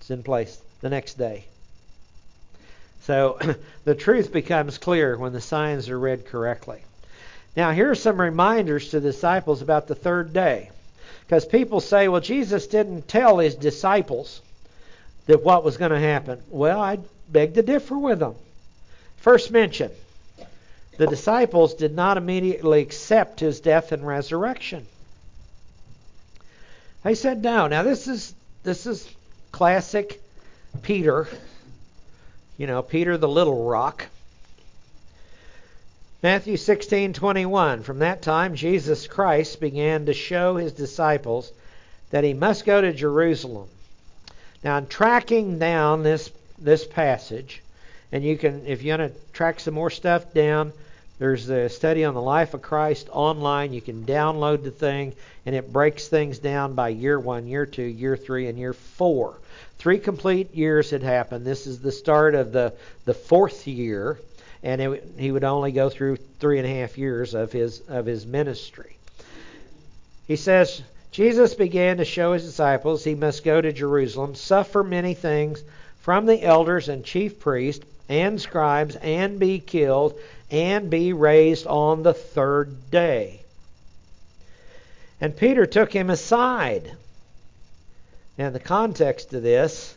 It's 0.00 0.10
in 0.10 0.22
place 0.22 0.60
the 0.80 0.90
next 0.90 1.14
day. 1.14 1.44
So 3.02 3.38
the 3.84 3.94
truth 3.94 4.32
becomes 4.32 4.78
clear 4.78 5.16
when 5.16 5.32
the 5.32 5.40
signs 5.40 5.88
are 5.88 5.98
read 5.98 6.26
correctly. 6.26 6.82
Now, 7.56 7.72
here 7.72 7.90
are 7.90 7.96
some 7.96 8.20
reminders 8.20 8.90
to 8.90 9.00
the 9.00 9.12
disciples 9.12 9.60
about 9.60 9.86
the 9.86 9.94
third 9.94 10.32
day. 10.32 10.70
Because 11.20 11.44
people 11.44 11.80
say, 11.80 12.08
well, 12.08 12.20
Jesus 12.20 12.66
didn't 12.66 13.08
tell 13.08 13.38
his 13.38 13.54
disciples 13.54 14.40
that 15.26 15.42
what 15.42 15.64
was 15.64 15.76
going 15.76 15.92
to 15.92 15.98
happen. 15.98 16.42
Well, 16.50 16.80
I 16.80 16.98
beg 17.28 17.54
to 17.54 17.62
differ 17.62 17.98
with 17.98 18.18
them. 18.18 18.34
First 19.18 19.50
mention 19.50 19.90
the 20.98 21.06
disciples 21.06 21.74
did 21.74 21.94
not 21.94 22.16
immediately 22.16 22.82
accept 22.82 23.40
his 23.40 23.60
death 23.60 23.92
and 23.92 24.06
resurrection. 24.06 24.86
They 27.02 27.14
said 27.14 27.42
no. 27.42 27.66
Now 27.66 27.82
this 27.82 28.08
is 28.08 28.34
this 28.62 28.86
is 28.86 29.08
classic 29.50 30.20
Peter. 30.82 31.28
You 32.56 32.66
know, 32.66 32.82
Peter 32.82 33.16
the 33.16 33.28
little 33.28 33.64
rock. 33.64 34.06
Matthew 36.22 36.56
16:21 36.56 37.82
From 37.82 37.98
that 37.98 38.22
time 38.22 38.54
Jesus 38.54 39.06
Christ 39.06 39.60
began 39.60 40.06
to 40.06 40.14
show 40.14 40.56
his 40.56 40.72
disciples 40.72 41.52
that 42.10 42.24
he 42.24 42.34
must 42.34 42.64
go 42.64 42.80
to 42.80 42.92
Jerusalem. 42.92 43.68
Now, 44.62 44.78
in 44.78 44.86
tracking 44.86 45.58
down 45.58 46.02
this 46.02 46.30
this 46.58 46.86
passage, 46.86 47.62
and 48.12 48.22
you 48.22 48.36
can 48.36 48.66
if 48.66 48.82
you 48.82 48.92
want 48.92 49.14
to 49.14 49.20
track 49.32 49.58
some 49.58 49.74
more 49.74 49.90
stuff 49.90 50.32
down, 50.32 50.72
there's 51.22 51.48
a 51.48 51.68
study 51.68 52.04
on 52.04 52.14
the 52.14 52.20
life 52.20 52.52
of 52.52 52.62
Christ 52.62 53.08
online. 53.12 53.72
You 53.72 53.80
can 53.80 54.04
download 54.04 54.64
the 54.64 54.72
thing, 54.72 55.14
and 55.46 55.54
it 55.54 55.72
breaks 55.72 56.08
things 56.08 56.40
down 56.40 56.74
by 56.74 56.88
year 56.88 57.18
one, 57.18 57.46
year 57.46 57.64
two, 57.64 57.84
year 57.84 58.16
three, 58.16 58.48
and 58.48 58.58
year 58.58 58.72
four. 58.72 59.38
Three 59.78 59.98
complete 59.98 60.52
years 60.52 60.90
had 60.90 61.04
happened. 61.04 61.44
This 61.44 61.68
is 61.68 61.78
the 61.78 61.92
start 61.92 62.34
of 62.34 62.50
the, 62.50 62.72
the 63.04 63.14
fourth 63.14 63.68
year 63.68 64.18
and 64.62 64.80
it, 64.80 65.12
he 65.18 65.30
would 65.32 65.44
only 65.44 65.72
go 65.72 65.88
through 65.88 66.16
three 66.38 66.58
and 66.58 66.66
a 66.66 66.80
half 66.80 66.96
years 66.98 67.34
of 67.34 67.52
his 67.52 67.80
of 67.88 68.06
his 68.06 68.26
ministry. 68.26 68.96
He 70.26 70.36
says 70.36 70.82
Jesus 71.10 71.54
began 71.54 71.98
to 71.98 72.04
show 72.04 72.32
his 72.32 72.44
disciples 72.44 73.04
he 73.04 73.14
must 73.14 73.44
go 73.44 73.60
to 73.60 73.72
Jerusalem, 73.72 74.34
suffer 74.34 74.82
many 74.82 75.14
things 75.14 75.62
from 76.00 76.26
the 76.26 76.42
elders 76.42 76.88
and 76.88 77.04
chief 77.04 77.38
priests 77.38 77.84
and 78.08 78.40
scribes, 78.40 78.96
and 78.96 79.38
be 79.38 79.58
killed, 79.58 80.18
and 80.50 80.90
be 80.90 81.12
raised 81.12 81.66
on 81.66 82.02
the 82.02 82.14
third 82.14 82.90
day. 82.90 83.42
And 85.20 85.36
Peter 85.36 85.66
took 85.66 85.92
him 85.92 86.10
aside. 86.10 86.92
Now, 88.36 88.50
the 88.50 88.58
context 88.58 89.32
of 89.34 89.42
this, 89.42 89.94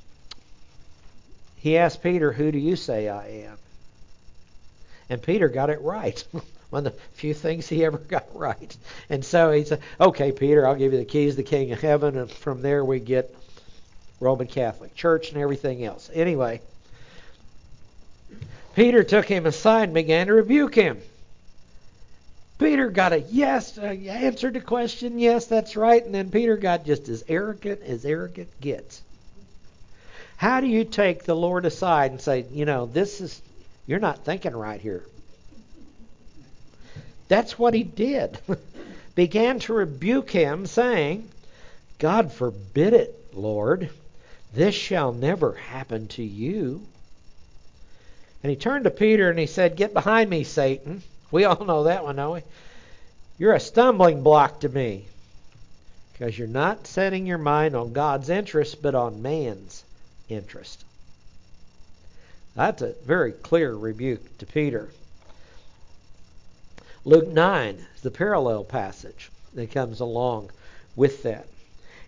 he 1.56 1.78
asked 1.78 2.02
Peter, 2.02 2.32
Who 2.32 2.52
do 2.52 2.58
you 2.58 2.76
say 2.76 3.08
I 3.08 3.28
am? 3.28 3.58
And 5.08 5.22
Peter 5.22 5.48
got 5.48 5.70
it 5.70 5.80
right. 5.80 6.22
One 6.70 6.86
of 6.86 6.92
the 6.92 7.00
few 7.14 7.32
things 7.32 7.68
he 7.68 7.84
ever 7.84 7.98
got 7.98 8.26
right. 8.34 8.76
And 9.08 9.24
so 9.24 9.52
he 9.52 9.64
said, 9.64 9.80
Okay, 10.00 10.32
Peter, 10.32 10.66
I'll 10.66 10.74
give 10.74 10.92
you 10.92 10.98
the 10.98 11.04
keys 11.04 11.32
to 11.32 11.38
the 11.38 11.42
King 11.48 11.72
of 11.72 11.80
Heaven. 11.80 12.18
And 12.18 12.30
from 12.30 12.60
there 12.60 12.84
we 12.84 13.00
get 13.00 13.34
Roman 14.20 14.46
Catholic 14.48 14.94
Church 14.94 15.30
and 15.30 15.40
everything 15.40 15.84
else. 15.84 16.10
Anyway, 16.12 16.60
Peter 18.76 19.02
took 19.02 19.24
him 19.24 19.46
aside 19.46 19.84
and 19.84 19.94
began 19.94 20.26
to 20.26 20.34
rebuke 20.34 20.74
him. 20.74 21.00
Peter 22.58 22.90
got 22.90 23.14
a 23.14 23.20
yes, 23.20 23.78
uh, 23.78 23.86
answered 23.86 24.52
the 24.52 24.60
question, 24.60 25.18
yes, 25.18 25.46
that's 25.46 25.76
right. 25.76 26.04
And 26.04 26.14
then 26.14 26.30
Peter 26.30 26.58
got 26.58 26.84
just 26.84 27.08
as 27.08 27.24
arrogant 27.26 27.80
as 27.82 28.04
arrogant 28.04 28.50
gets. 28.60 29.00
How 30.36 30.60
do 30.60 30.66
you 30.66 30.84
take 30.84 31.24
the 31.24 31.34
Lord 31.34 31.64
aside 31.64 32.10
and 32.10 32.20
say, 32.20 32.44
you 32.52 32.66
know, 32.66 32.84
this 32.84 33.22
is 33.22 33.40
you're 33.86 33.98
not 33.98 34.26
thinking 34.26 34.54
right 34.54 34.80
here. 34.80 35.04
That's 37.28 37.58
what 37.58 37.72
he 37.72 37.82
did. 37.82 38.38
Began 39.14 39.58
to 39.60 39.72
rebuke 39.72 40.30
him, 40.30 40.66
saying, 40.66 41.30
God 41.98 42.30
forbid 42.30 42.92
it, 42.92 43.14
Lord. 43.32 43.88
This 44.52 44.74
shall 44.74 45.12
never 45.12 45.52
happen 45.54 46.08
to 46.08 46.22
you. 46.22 46.86
And 48.46 48.50
he 48.52 48.56
turned 48.56 48.84
to 48.84 48.92
Peter 48.92 49.28
and 49.28 49.40
he 49.40 49.46
said, 49.46 49.74
Get 49.74 49.92
behind 49.92 50.30
me, 50.30 50.44
Satan. 50.44 51.02
We 51.32 51.42
all 51.42 51.64
know 51.64 51.82
that 51.82 52.04
one, 52.04 52.14
don't 52.14 52.34
we? 52.34 52.42
You're 53.38 53.54
a 53.54 53.58
stumbling 53.58 54.22
block 54.22 54.60
to 54.60 54.68
me 54.68 55.06
because 56.12 56.38
you're 56.38 56.46
not 56.46 56.86
setting 56.86 57.26
your 57.26 57.38
mind 57.38 57.74
on 57.74 57.92
God's 57.92 58.30
interest, 58.30 58.80
but 58.80 58.94
on 58.94 59.20
man's 59.20 59.82
interest. 60.28 60.84
That's 62.54 62.82
a 62.82 62.94
very 63.04 63.32
clear 63.32 63.74
rebuke 63.74 64.38
to 64.38 64.46
Peter. 64.46 64.90
Luke 67.04 67.26
9 67.26 67.84
is 67.96 68.02
the 68.02 68.12
parallel 68.12 68.62
passage 68.62 69.28
that 69.54 69.72
comes 69.72 69.98
along 69.98 70.50
with 70.94 71.24
that. 71.24 71.48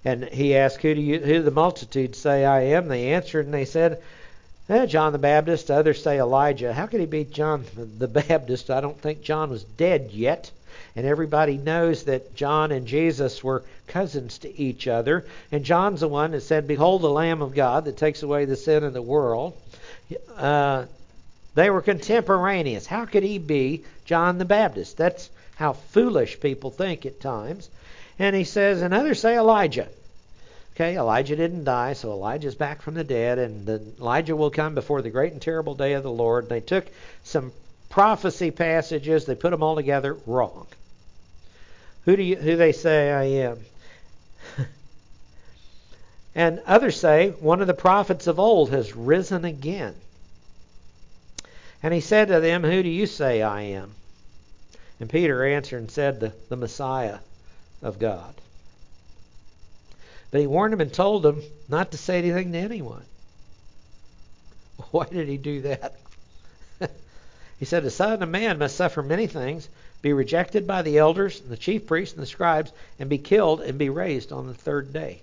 And 0.05 0.23
he 0.23 0.55
asked, 0.55 0.83
Who 0.83 0.95
do 0.95 1.01
you 1.01 1.19
who 1.19 1.33
do 1.33 1.43
the 1.43 1.51
multitude 1.51 2.15
say 2.15 2.45
I 2.45 2.61
am? 2.61 2.87
They 2.87 3.09
answered 3.09 3.47
and 3.47 3.53
they 3.53 3.65
said, 3.65 4.01
eh, 4.69 4.87
John 4.87 5.13
the 5.13 5.19
Baptist, 5.19 5.71
others 5.71 6.03
say 6.03 6.19
Elijah. 6.19 6.73
How 6.73 6.87
could 6.87 7.01
he 7.01 7.07
be 7.07 7.25
John 7.25 7.65
the 7.77 8.09
Baptist? 8.09 8.71
I 8.71 8.81
don't 8.81 9.01
think 9.01 9.23
John 9.23 9.51
was 9.51 9.65
dead 9.65 10.11
yet. 10.13 10.51
And 10.95 11.07
everybody 11.07 11.57
knows 11.57 12.05
that 12.05 12.35
John 12.35 12.73
and 12.73 12.87
Jesus 12.87 13.43
were 13.43 13.63
cousins 13.87 14.39
to 14.39 14.61
each 14.61 14.89
other. 14.89 15.25
And 15.53 15.65
John's 15.65 16.01
the 16.01 16.09
one 16.09 16.33
that 16.33 16.43
said, 16.43 16.67
Behold 16.67 17.03
the 17.03 17.11
Lamb 17.11 17.43
of 17.43 17.55
God 17.55 17.85
that 17.85 17.97
takes 17.97 18.23
away 18.23 18.45
the 18.45 18.57
sin 18.57 18.85
of 18.85 18.93
the 18.93 19.03
world. 19.03 19.55
Uh, 20.37 20.87
they 21.55 21.71
were 21.71 21.83
contemporaneous. 21.83 22.87
How 22.87 23.05
could 23.05 23.23
he 23.23 23.39
be 23.39 23.85
John 24.05 24.39
the 24.39 24.45
Baptist? 24.45 24.97
That's 24.97 25.31
how 25.57 25.73
foolish 25.73 26.41
people 26.41 26.71
think 26.71 27.07
at 27.07 27.21
times. 27.21 27.69
And 28.19 28.35
he 28.35 28.45
says, 28.45 28.83
and 28.83 28.95
others 28.95 29.21
say 29.21 29.37
Elijah. 29.37 29.89
Okay, 30.81 30.97
Elijah 30.97 31.35
didn't 31.35 31.65
die, 31.65 31.93
so 31.93 32.13
Elijah's 32.13 32.55
back 32.55 32.83
from 32.83 32.95
the 32.95 33.03
dead, 33.03 33.41
and 33.41 33.67
the, 33.67 33.83
Elijah 33.99 34.37
will 34.37 34.53
come 34.53 34.77
before 34.77 35.03
the 35.03 35.11
great 35.11 35.33
and 35.33 35.43
terrible 35.43 35.75
day 35.75 35.95
of 35.95 36.05
the 36.05 36.11
Lord. 36.11 36.49
They 36.49 36.61
took 36.61 36.87
some 37.25 37.51
prophecy 37.89 38.53
passages, 38.53 39.25
they 39.25 39.35
put 39.35 39.51
them 39.51 39.65
all 39.65 39.75
together 39.75 40.17
wrong. 40.25 40.69
Who 42.05 42.15
do 42.15 42.23
you, 42.23 42.37
who 42.37 42.55
they 42.55 42.71
say 42.71 43.11
I 43.11 43.25
am? 43.25 43.59
And 46.37 46.61
others 46.65 47.01
say 47.01 47.31
one 47.31 47.61
of 47.61 47.67
the 47.67 47.75
prophets 47.75 48.29
of 48.29 48.39
old 48.39 48.71
has 48.71 48.95
risen 48.95 49.45
again. 49.45 49.97
And 51.83 51.93
he 51.93 52.01
said 52.01 52.29
to 52.29 52.39
them, 52.39 52.63
Who 52.63 52.85
do 52.85 52.89
you 52.89 53.07
say 53.07 53.43
I 53.43 53.63
am? 53.63 53.95
And 55.01 55.11
Peter 55.11 55.45
answered 55.45 55.79
and 55.79 55.91
said, 55.91 56.21
The, 56.21 56.33
the 56.49 56.57
Messiah 56.57 57.19
of 57.83 57.99
God. 57.99 58.37
But 60.31 60.41
he 60.41 60.47
warned 60.47 60.73
them 60.73 60.81
and 60.81 60.93
told 60.93 61.23
them 61.23 61.43
not 61.69 61.93
to 61.93 61.99
say 61.99 62.19
anything 62.19 62.53
to 62.53 62.59
anyone. 62.59 63.05
Why 64.91 65.07
did 65.07 65.29
he 65.29 65.37
do 65.37 65.63
that? 65.63 65.95
he 67.59 67.65
said, 67.65 67.83
The 67.83 67.91
Son 67.91 68.23
of 68.23 68.29
Man 68.29 68.59
must 68.59 68.77
suffer 68.77 69.03
many 69.03 69.27
things, 69.27 69.69
be 70.03 70.13
rejected 70.13 70.67
by 70.67 70.83
the 70.83 70.99
elders 70.99 71.41
and 71.41 71.51
the 71.51 71.57
chief 71.57 71.87
priests 71.87 72.15
and 72.15 72.23
the 72.23 72.27
scribes, 72.27 72.73
and 72.99 73.09
be 73.09 73.19
killed 73.19 73.63
and 73.63 73.79
be 73.79 73.89
raised 73.89 74.33
on 74.33 74.47
the 74.47 74.55
third 74.55 74.93
day. 74.93 75.23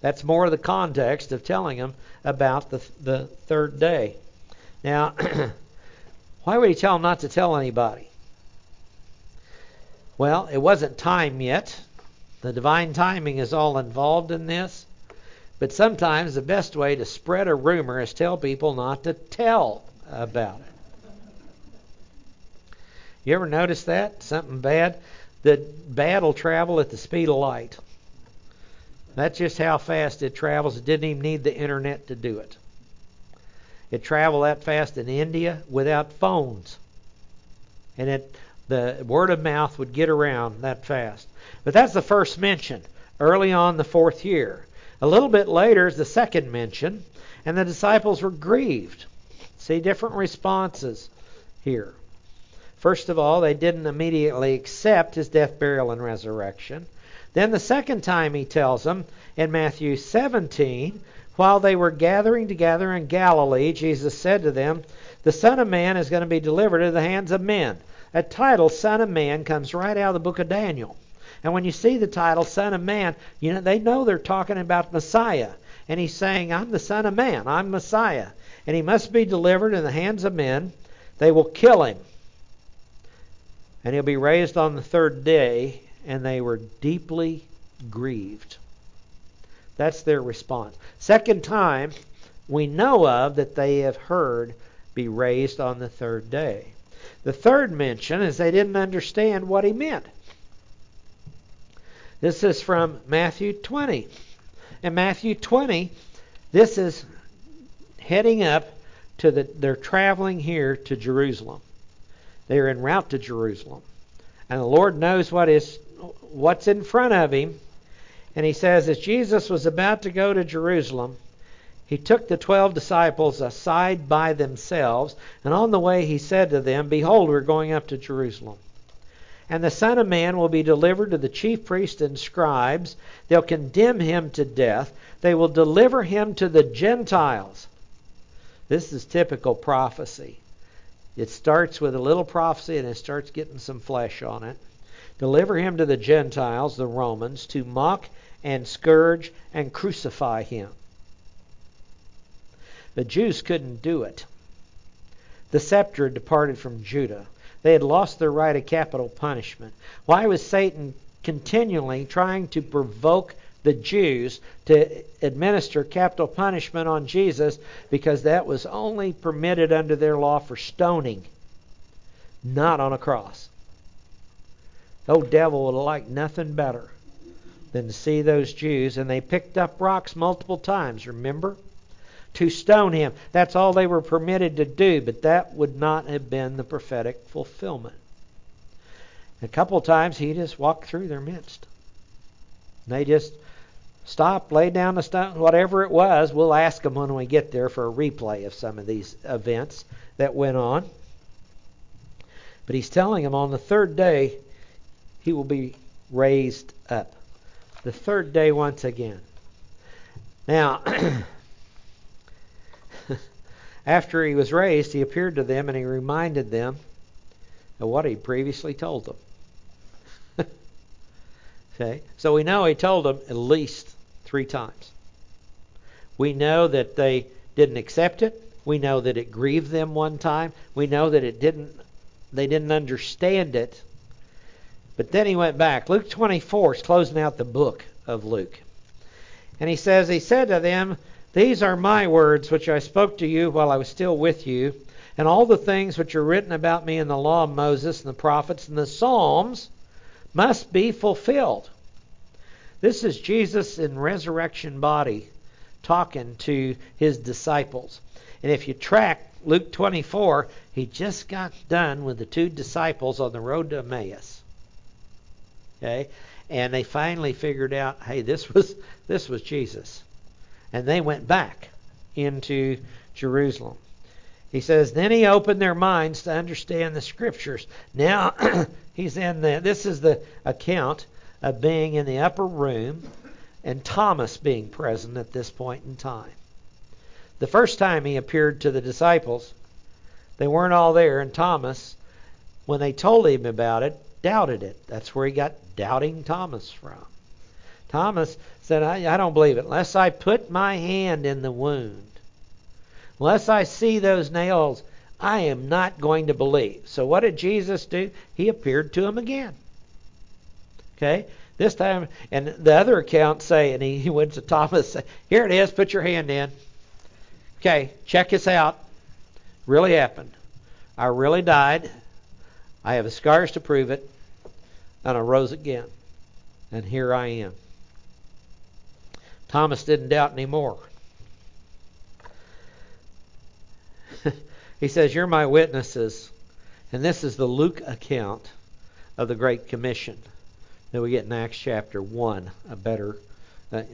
That's 0.00 0.22
more 0.22 0.44
of 0.44 0.50
the 0.50 0.58
context 0.58 1.32
of 1.32 1.42
telling 1.42 1.78
him 1.78 1.94
about 2.22 2.70
the, 2.70 2.82
the 3.02 3.26
third 3.46 3.80
day. 3.80 4.16
Now, 4.84 5.14
why 6.44 6.58
would 6.58 6.68
he 6.68 6.74
tell 6.74 6.96
him 6.96 7.02
not 7.02 7.20
to 7.20 7.28
tell 7.28 7.56
anybody? 7.56 8.08
Well, 10.18 10.48
it 10.52 10.58
wasn't 10.58 10.98
time 10.98 11.40
yet. 11.40 11.80
The 12.46 12.52
divine 12.52 12.92
timing 12.92 13.38
is 13.38 13.52
all 13.52 13.76
involved 13.76 14.30
in 14.30 14.46
this. 14.46 14.86
But 15.58 15.72
sometimes 15.72 16.36
the 16.36 16.42
best 16.42 16.76
way 16.76 16.94
to 16.94 17.04
spread 17.04 17.48
a 17.48 17.54
rumor 17.56 18.00
is 18.00 18.12
tell 18.12 18.36
people 18.36 18.72
not 18.72 19.02
to 19.02 19.14
tell 19.14 19.82
about 20.12 20.60
it. 20.60 20.66
You 23.24 23.34
ever 23.34 23.46
notice 23.46 23.82
that? 23.84 24.22
Something 24.22 24.60
bad? 24.60 24.96
The 25.42 25.56
bad 25.88 26.22
will 26.22 26.34
travel 26.34 26.78
at 26.78 26.90
the 26.90 26.96
speed 26.96 27.28
of 27.28 27.34
light. 27.34 27.76
That's 29.16 29.38
just 29.38 29.58
how 29.58 29.78
fast 29.78 30.22
it 30.22 30.36
travels. 30.36 30.76
It 30.76 30.84
didn't 30.84 31.10
even 31.10 31.22
need 31.22 31.42
the 31.42 31.56
internet 31.56 32.06
to 32.06 32.14
do 32.14 32.38
it. 32.38 32.56
It 33.90 34.04
traveled 34.04 34.44
that 34.44 34.62
fast 34.62 34.98
in 34.98 35.08
India 35.08 35.64
without 35.68 36.12
phones. 36.12 36.78
And 37.98 38.08
it 38.08 38.36
the 38.68 39.04
word 39.06 39.30
of 39.30 39.42
mouth 39.42 39.78
would 39.78 39.92
get 39.92 40.08
around 40.08 40.62
that 40.62 40.84
fast. 40.84 41.28
But 41.64 41.74
that's 41.74 41.92
the 41.92 42.02
first 42.02 42.38
mention, 42.38 42.82
early 43.20 43.52
on 43.52 43.76
the 43.76 43.84
fourth 43.84 44.24
year. 44.24 44.66
A 45.00 45.06
little 45.06 45.28
bit 45.28 45.48
later 45.48 45.86
is 45.86 45.96
the 45.96 46.04
second 46.04 46.50
mention, 46.50 47.04
and 47.44 47.56
the 47.56 47.64
disciples 47.64 48.22
were 48.22 48.30
grieved. 48.30 49.04
See 49.58 49.80
different 49.80 50.14
responses 50.14 51.08
here. 51.64 51.94
First 52.78 53.08
of 53.08 53.18
all, 53.18 53.40
they 53.40 53.54
didn't 53.54 53.86
immediately 53.86 54.54
accept 54.54 55.14
his 55.14 55.28
death, 55.28 55.58
burial, 55.58 55.90
and 55.90 56.02
resurrection. 56.02 56.86
Then 57.32 57.50
the 57.50 57.58
second 57.58 58.02
time 58.02 58.34
he 58.34 58.44
tells 58.44 58.82
them 58.82 59.04
in 59.36 59.50
Matthew 59.50 59.96
17, 59.96 61.00
while 61.36 61.60
they 61.60 61.76
were 61.76 61.90
gathering 61.90 62.48
together 62.48 62.94
in 62.94 63.06
Galilee, 63.06 63.72
Jesus 63.72 64.16
said 64.16 64.42
to 64.42 64.50
them, 64.50 64.82
The 65.22 65.32
Son 65.32 65.58
of 65.58 65.68
Man 65.68 65.96
is 65.96 66.10
going 66.10 66.22
to 66.22 66.26
be 66.26 66.40
delivered 66.40 66.80
into 66.80 66.92
the 66.92 67.00
hands 67.00 67.30
of 67.30 67.40
men. 67.40 67.78
That 68.12 68.30
title, 68.30 68.68
Son 68.68 69.00
of 69.00 69.08
Man, 69.08 69.44
comes 69.44 69.74
right 69.74 69.96
out 69.96 70.10
of 70.10 70.14
the 70.14 70.20
book 70.20 70.38
of 70.38 70.48
Daniel. 70.48 70.96
And 71.42 71.52
when 71.52 71.64
you 71.64 71.72
see 71.72 71.98
the 71.98 72.06
title, 72.06 72.44
Son 72.44 72.74
of 72.74 72.82
Man, 72.82 73.14
you 73.40 73.52
know 73.52 73.60
they 73.60 73.78
know 73.78 74.04
they're 74.04 74.18
talking 74.18 74.58
about 74.58 74.92
Messiah. 74.92 75.50
And 75.88 76.00
he's 76.00 76.14
saying, 76.14 76.52
I'm 76.52 76.70
the 76.70 76.78
Son 76.78 77.06
of 77.06 77.14
Man, 77.14 77.46
I'm 77.46 77.70
Messiah. 77.70 78.28
And 78.66 78.74
he 78.74 78.82
must 78.82 79.12
be 79.12 79.24
delivered 79.24 79.74
in 79.74 79.84
the 79.84 79.92
hands 79.92 80.24
of 80.24 80.34
men. 80.34 80.72
They 81.18 81.30
will 81.30 81.44
kill 81.44 81.84
him. 81.84 81.98
And 83.84 83.94
he'll 83.94 84.02
be 84.02 84.16
raised 84.16 84.56
on 84.56 84.74
the 84.74 84.82
third 84.82 85.22
day. 85.22 85.82
And 86.06 86.24
they 86.24 86.40
were 86.40 86.60
deeply 86.80 87.44
grieved. 87.90 88.56
That's 89.76 90.02
their 90.02 90.22
response. 90.22 90.76
Second 90.98 91.44
time 91.44 91.92
we 92.48 92.66
know 92.66 93.06
of 93.06 93.36
that 93.36 93.54
they 93.54 93.80
have 93.80 93.96
heard 93.96 94.54
be 94.94 95.08
raised 95.08 95.60
on 95.60 95.78
the 95.78 95.88
third 95.88 96.30
day. 96.30 96.72
The 97.24 97.32
third 97.32 97.72
mention 97.72 98.22
is 98.22 98.36
they 98.36 98.50
didn't 98.50 98.76
understand 98.76 99.48
what 99.48 99.64
he 99.64 99.72
meant. 99.72 100.06
This 102.20 102.42
is 102.44 102.62
from 102.62 103.00
Matthew 103.06 103.52
20. 103.52 104.08
In 104.82 104.94
Matthew 104.94 105.34
20, 105.34 105.90
this 106.52 106.78
is 106.78 107.04
heading 107.98 108.42
up 108.42 108.68
to 109.18 109.30
the 109.30 109.42
they're 109.42 109.76
traveling 109.76 110.40
here 110.40 110.76
to 110.76 110.96
Jerusalem. 110.96 111.60
They're 112.48 112.68
en 112.68 112.80
route 112.80 113.10
to 113.10 113.18
Jerusalem. 113.18 113.82
And 114.48 114.60
the 114.60 114.64
Lord 114.64 114.96
knows 114.96 115.32
what 115.32 115.48
is 115.48 115.78
what's 116.30 116.68
in 116.68 116.84
front 116.84 117.12
of 117.12 117.32
him. 117.32 117.58
And 118.34 118.46
he 118.46 118.52
says 118.52 118.88
as 118.88 118.98
Jesus 118.98 119.50
was 119.50 119.66
about 119.66 120.02
to 120.02 120.10
go 120.10 120.32
to 120.32 120.44
Jerusalem, 120.44 121.16
he 121.86 121.96
took 121.96 122.26
the 122.26 122.36
twelve 122.36 122.74
disciples 122.74 123.40
aside 123.40 124.08
by 124.08 124.32
themselves, 124.32 125.14
and 125.44 125.54
on 125.54 125.70
the 125.70 125.78
way 125.78 126.04
he 126.04 126.18
said 126.18 126.50
to 126.50 126.60
them, 126.60 126.88
Behold, 126.88 127.28
we're 127.28 127.40
going 127.40 127.72
up 127.72 127.86
to 127.86 127.96
Jerusalem. 127.96 128.58
And 129.48 129.62
the 129.62 129.70
Son 129.70 129.96
of 129.98 130.08
Man 130.08 130.36
will 130.36 130.48
be 130.48 130.64
delivered 130.64 131.12
to 131.12 131.18
the 131.18 131.28
chief 131.28 131.64
priests 131.64 132.00
and 132.00 132.18
scribes. 132.18 132.96
They'll 133.28 133.42
condemn 133.42 134.00
him 134.00 134.30
to 134.30 134.44
death. 134.44 134.92
They 135.20 135.36
will 135.36 135.46
deliver 135.46 136.02
him 136.02 136.34
to 136.34 136.48
the 136.48 136.64
Gentiles. 136.64 137.68
This 138.68 138.92
is 138.92 139.04
typical 139.04 139.54
prophecy. 139.54 140.40
It 141.16 141.30
starts 141.30 141.80
with 141.80 141.94
a 141.94 142.00
little 142.00 142.24
prophecy 142.24 142.78
and 142.78 142.88
it 142.88 142.96
starts 142.96 143.30
getting 143.30 143.60
some 143.60 143.78
flesh 143.78 144.22
on 144.22 144.42
it. 144.42 144.56
Deliver 145.20 145.56
him 145.56 145.76
to 145.76 145.86
the 145.86 145.96
Gentiles, 145.96 146.76
the 146.76 146.86
Romans, 146.86 147.46
to 147.46 147.62
mock 147.62 148.08
and 148.42 148.66
scourge 148.66 149.32
and 149.54 149.72
crucify 149.72 150.42
him. 150.42 150.70
The 152.96 153.04
Jews 153.04 153.42
couldn't 153.42 153.82
do 153.82 154.02
it. 154.04 154.24
The 155.50 155.60
scepter 155.60 156.04
had 156.04 156.14
departed 156.14 156.58
from 156.58 156.82
Judah. 156.82 157.26
They 157.62 157.74
had 157.74 157.82
lost 157.82 158.18
their 158.18 158.32
right 158.32 158.56
of 158.56 158.64
capital 158.64 159.10
punishment. 159.10 159.74
Why 160.06 160.26
was 160.26 160.44
Satan 160.44 160.94
continually 161.22 162.06
trying 162.06 162.48
to 162.48 162.62
provoke 162.62 163.34
the 163.64 163.74
Jews 163.74 164.40
to 164.64 165.04
administer 165.20 165.84
capital 165.84 166.26
punishment 166.26 166.88
on 166.88 167.06
Jesus? 167.06 167.58
Because 167.90 168.22
that 168.22 168.46
was 168.46 168.64
only 168.64 169.12
permitted 169.12 169.72
under 169.72 169.94
their 169.94 170.16
law 170.16 170.38
for 170.38 170.56
stoning, 170.56 171.24
not 172.42 172.80
on 172.80 172.94
a 172.94 172.98
cross. 172.98 173.50
The 175.04 175.14
old 175.14 175.28
devil 175.30 175.66
would 175.66 175.74
have 175.74 175.84
liked 175.84 176.08
nothing 176.08 176.54
better 176.54 176.88
than 177.72 177.88
to 177.88 177.92
see 177.92 178.22
those 178.22 178.54
Jews, 178.54 178.96
and 178.96 179.10
they 179.10 179.20
picked 179.20 179.58
up 179.58 179.80
rocks 179.80 180.16
multiple 180.16 180.58
times, 180.58 181.06
remember? 181.06 181.56
To 182.36 182.50
stone 182.50 182.92
him. 182.92 183.14
That's 183.32 183.56
all 183.56 183.72
they 183.72 183.86
were 183.86 184.02
permitted 184.02 184.56
to 184.56 184.64
do, 184.66 185.00
but 185.00 185.22
that 185.22 185.54
would 185.54 185.76
not 185.78 186.06
have 186.06 186.28
been 186.28 186.56
the 186.56 186.64
prophetic 186.64 187.24
fulfillment. 187.28 187.94
A 189.42 189.48
couple 189.48 189.78
of 189.78 189.84
times 189.84 190.18
he 190.18 190.34
just 190.34 190.58
walked 190.58 190.86
through 190.86 191.08
their 191.08 191.20
midst. 191.20 191.66
They 192.86 193.04
just 193.06 193.32
stopped, 194.04 194.52
laid 194.52 194.74
down 194.74 194.94
the 194.94 195.02
stone, 195.02 195.38
whatever 195.38 195.82
it 195.82 195.90
was. 195.90 196.32
We'll 196.32 196.54
ask 196.54 196.82
them 196.82 196.94
when 196.94 197.14
we 197.14 197.24
get 197.24 197.52
there 197.52 197.70
for 197.70 197.88
a 197.88 197.92
replay 197.92 198.46
of 198.46 198.54
some 198.54 198.78
of 198.78 198.86
these 198.86 199.16
events 199.24 199.84
that 200.18 200.34
went 200.34 200.58
on. 200.58 200.88
But 202.66 202.76
he's 202.76 202.90
telling 202.90 203.24
them 203.24 203.34
on 203.34 203.50
the 203.50 203.58
third 203.58 203.96
day 203.96 204.34
he 205.22 205.32
will 205.32 205.44
be 205.44 205.74
raised 206.10 206.72
up. 206.90 207.14
The 207.82 207.92
third 207.92 208.32
day 208.34 208.52
once 208.52 208.84
again. 208.84 209.20
Now, 210.46 210.82
After 213.86 214.24
he 214.24 214.34
was 214.34 214.52
raised, 214.52 214.92
he 214.92 215.00
appeared 215.00 215.36
to 215.36 215.44
them 215.44 215.68
and 215.68 215.78
he 215.78 215.84
reminded 215.84 216.50
them 216.50 216.76
of 217.78 217.88
what 217.88 218.04
he 218.04 218.16
previously 218.16 218.74
told 218.74 219.04
them. 219.04 219.16
okay? 221.74 222.02
So 222.16 222.34
we 222.34 222.42
know 222.42 222.64
he 222.64 222.74
told 222.74 223.04
them 223.04 223.20
at 223.28 223.36
least 223.36 223.88
three 224.24 224.44
times. 224.44 224.90
We 226.18 226.32
know 226.32 226.66
that 226.66 226.96
they 226.96 227.26
didn't 227.54 227.76
accept 227.76 228.22
it. 228.22 228.42
We 228.64 228.78
know 228.78 229.00
that 229.00 229.16
it 229.16 229.30
grieved 229.30 229.70
them 229.70 229.94
one 229.94 230.18
time. 230.18 230.52
We 230.74 230.88
know 230.88 231.10
that 231.10 231.22
it 231.22 231.40
didn't 231.40 231.80
they 232.32 232.46
didn't 232.46 232.72
understand 232.72 233.54
it. 233.54 233.80
But 234.96 235.12
then 235.12 235.26
he 235.26 235.36
went 235.36 235.58
back. 235.58 235.88
Luke 235.88 236.08
24 236.10 236.74
is 236.74 236.82
closing 236.82 237.18
out 237.18 237.36
the 237.36 237.44
book 237.44 237.84
of 238.06 238.24
Luke. 238.24 238.58
And 239.60 239.70
he 239.70 239.76
says, 239.76 240.08
He 240.08 240.20
said 240.20 240.48
to 240.48 240.60
them, 240.60 240.96
these 241.36 241.62
are 241.62 241.76
my 241.76 242.06
words 242.06 242.50
which 242.50 242.66
I 242.66 242.78
spoke 242.78 243.18
to 243.18 243.26
you 243.26 243.50
while 243.50 243.70
I 243.70 243.76
was 243.76 243.88
still 243.88 244.16
with 244.16 244.46
you, 244.46 244.72
and 245.18 245.28
all 245.28 245.44
the 245.44 245.58
things 245.58 245.98
which 245.98 246.14
are 246.14 246.24
written 246.24 246.50
about 246.50 246.86
me 246.86 246.96
in 246.96 247.08
the 247.08 247.18
law 247.18 247.44
of 247.44 247.50
Moses 247.50 248.00
and 248.00 248.08
the 248.08 248.18
prophets 248.18 248.68
and 248.68 248.78
the 248.78 248.86
Psalms 248.86 249.68
must 250.32 250.72
be 250.72 250.92
fulfilled. 250.92 251.68
This 252.80 253.04
is 253.04 253.20
Jesus 253.20 253.78
in 253.78 253.98
resurrection 253.98 254.80
body 254.80 255.28
talking 255.82 256.36
to 256.36 256.74
his 256.96 257.18
disciples. 257.18 258.00
And 258.42 258.50
if 258.50 258.66
you 258.66 258.72
track 258.72 259.30
Luke 259.44 259.72
24, 259.72 260.48
he 260.72 260.86
just 260.86 261.28
got 261.28 261.52
done 261.68 262.04
with 262.04 262.16
the 262.16 262.24
two 262.24 262.48
disciples 262.48 263.20
on 263.20 263.32
the 263.32 263.40
road 263.40 263.68
to 263.70 263.80
Emmaus. 263.80 264.40
Okay? 265.82 266.08
And 266.48 266.72
they 266.72 266.82
finally 266.82 267.34
figured 267.34 267.74
out, 267.74 268.02
hey, 268.02 268.22
this 268.22 268.48
was 268.48 268.74
this 269.06 269.28
was 269.28 269.42
Jesus 269.42 270.02
and 270.72 270.86
they 270.86 271.00
went 271.00 271.26
back 271.26 271.68
into 272.14 272.78
Jerusalem. 273.14 273.76
He 274.52 274.60
says, 274.60 274.92
Then 274.92 275.10
he 275.10 275.26
opened 275.26 275.60
their 275.60 275.74
minds 275.74 276.22
to 276.22 276.32
understand 276.32 276.94
the 276.94 277.00
scriptures. 277.00 277.66
Now 277.92 278.34
he's 278.94 279.16
in 279.16 279.42
the, 279.42 279.60
this 279.62 279.86
is 279.86 280.00
the 280.00 280.22
account 280.44 281.06
of 281.42 281.60
being 281.60 281.94
in 281.94 282.06
the 282.06 282.20
upper 282.20 282.46
room 282.46 283.02
and 283.64 283.84
Thomas 283.84 284.36
being 284.36 284.68
present 284.68 285.16
at 285.16 285.32
this 285.32 285.50
point 285.50 285.84
in 285.84 285.96
time. 285.96 286.30
The 287.38 287.46
first 287.46 287.78
time 287.78 288.04
he 288.04 288.16
appeared 288.16 288.62
to 288.62 288.70
the 288.70 288.80
disciples, 288.80 289.52
they 290.38 290.46
weren't 290.46 290.72
all 290.72 290.92
there, 290.92 291.20
and 291.20 291.34
Thomas, 291.34 291.96
when 292.64 292.80
they 292.80 292.92
told 292.92 293.26
him 293.26 293.44
about 293.44 293.82
it, 293.82 293.96
doubted 294.22 294.62
it. 294.62 294.86
That's 294.86 295.14
where 295.14 295.26
he 295.26 295.32
got 295.32 295.52
doubting 295.74 296.24
Thomas 296.24 296.70
from. 296.70 297.04
Thomas 297.88 298.36
said, 298.62 298.82
I, 298.82 299.12
I 299.12 299.16
don't 299.16 299.34
believe 299.34 299.58
it 299.58 299.64
unless 299.64 299.94
I 299.94 300.10
put 300.10 300.50
my 300.50 300.76
hand 300.76 301.24
in 301.24 301.42
the 301.42 301.52
wound. 301.52 302.02
Unless 303.18 303.48
I 303.48 303.62
see 303.62 303.98
those 303.98 304.30
nails, 304.30 304.82
I 305.18 305.40
am 305.40 305.68
not 305.68 306.00
going 306.00 306.26
to 306.26 306.34
believe. 306.34 306.82
So 306.86 307.06
what 307.06 307.20
did 307.20 307.38
Jesus 307.38 307.86
do? 307.86 308.10
He 308.34 308.48
appeared 308.48 308.92
to 308.94 309.06
him 309.06 309.18
again. 309.18 309.54
Okay? 310.96 311.26
This 311.56 311.74
time, 311.74 312.08
and 312.30 312.48
the 312.48 312.74
other 312.74 312.98
accounts 312.98 313.46
say, 313.46 313.72
and 313.72 313.82
he, 313.82 313.98
he 313.98 314.10
went 314.10 314.34
to 314.34 314.42
Thomas, 314.42 314.96
here 315.30 315.46
it 315.46 315.52
is, 315.52 315.70
put 315.70 315.92
your 315.92 316.02
hand 316.02 316.30
in. 316.30 316.50
Okay, 317.60 317.90
check 318.04 318.28
this 318.28 318.46
out. 318.46 318.78
Really 319.66 319.94
happened. 319.94 320.32
I 320.98 321.06
really 321.06 321.42
died. 321.42 321.90
I 322.84 322.94
have 322.94 323.10
scars 323.12 323.52
to 323.52 323.60
prove 323.60 323.90
it. 323.90 324.08
And 325.02 325.16
I 325.16 325.20
rose 325.20 325.52
again. 325.52 325.86
And 326.70 326.84
here 326.84 327.14
I 327.14 327.26
am. 327.28 327.52
Thomas 329.56 329.84
didn't 329.84 330.10
doubt 330.10 330.32
anymore. 330.32 330.76
he 334.80 334.88
says, 334.88 335.14
You're 335.14 335.26
my 335.26 335.46
witnesses. 335.46 336.30
And 336.92 337.02
this 337.02 337.24
is 337.24 337.38
the 337.38 337.46
Luke 337.46 337.80
account 337.86 338.50
of 339.16 339.28
the 339.28 339.34
Great 339.34 339.68
Commission 339.68 340.18
that 340.92 341.00
we 341.00 341.08
get 341.08 341.24
in 341.24 341.32
Acts 341.32 341.56
chapter 341.56 342.02
1, 342.02 342.50
a 342.68 342.76
better, 342.76 343.16
uh, 343.72 343.84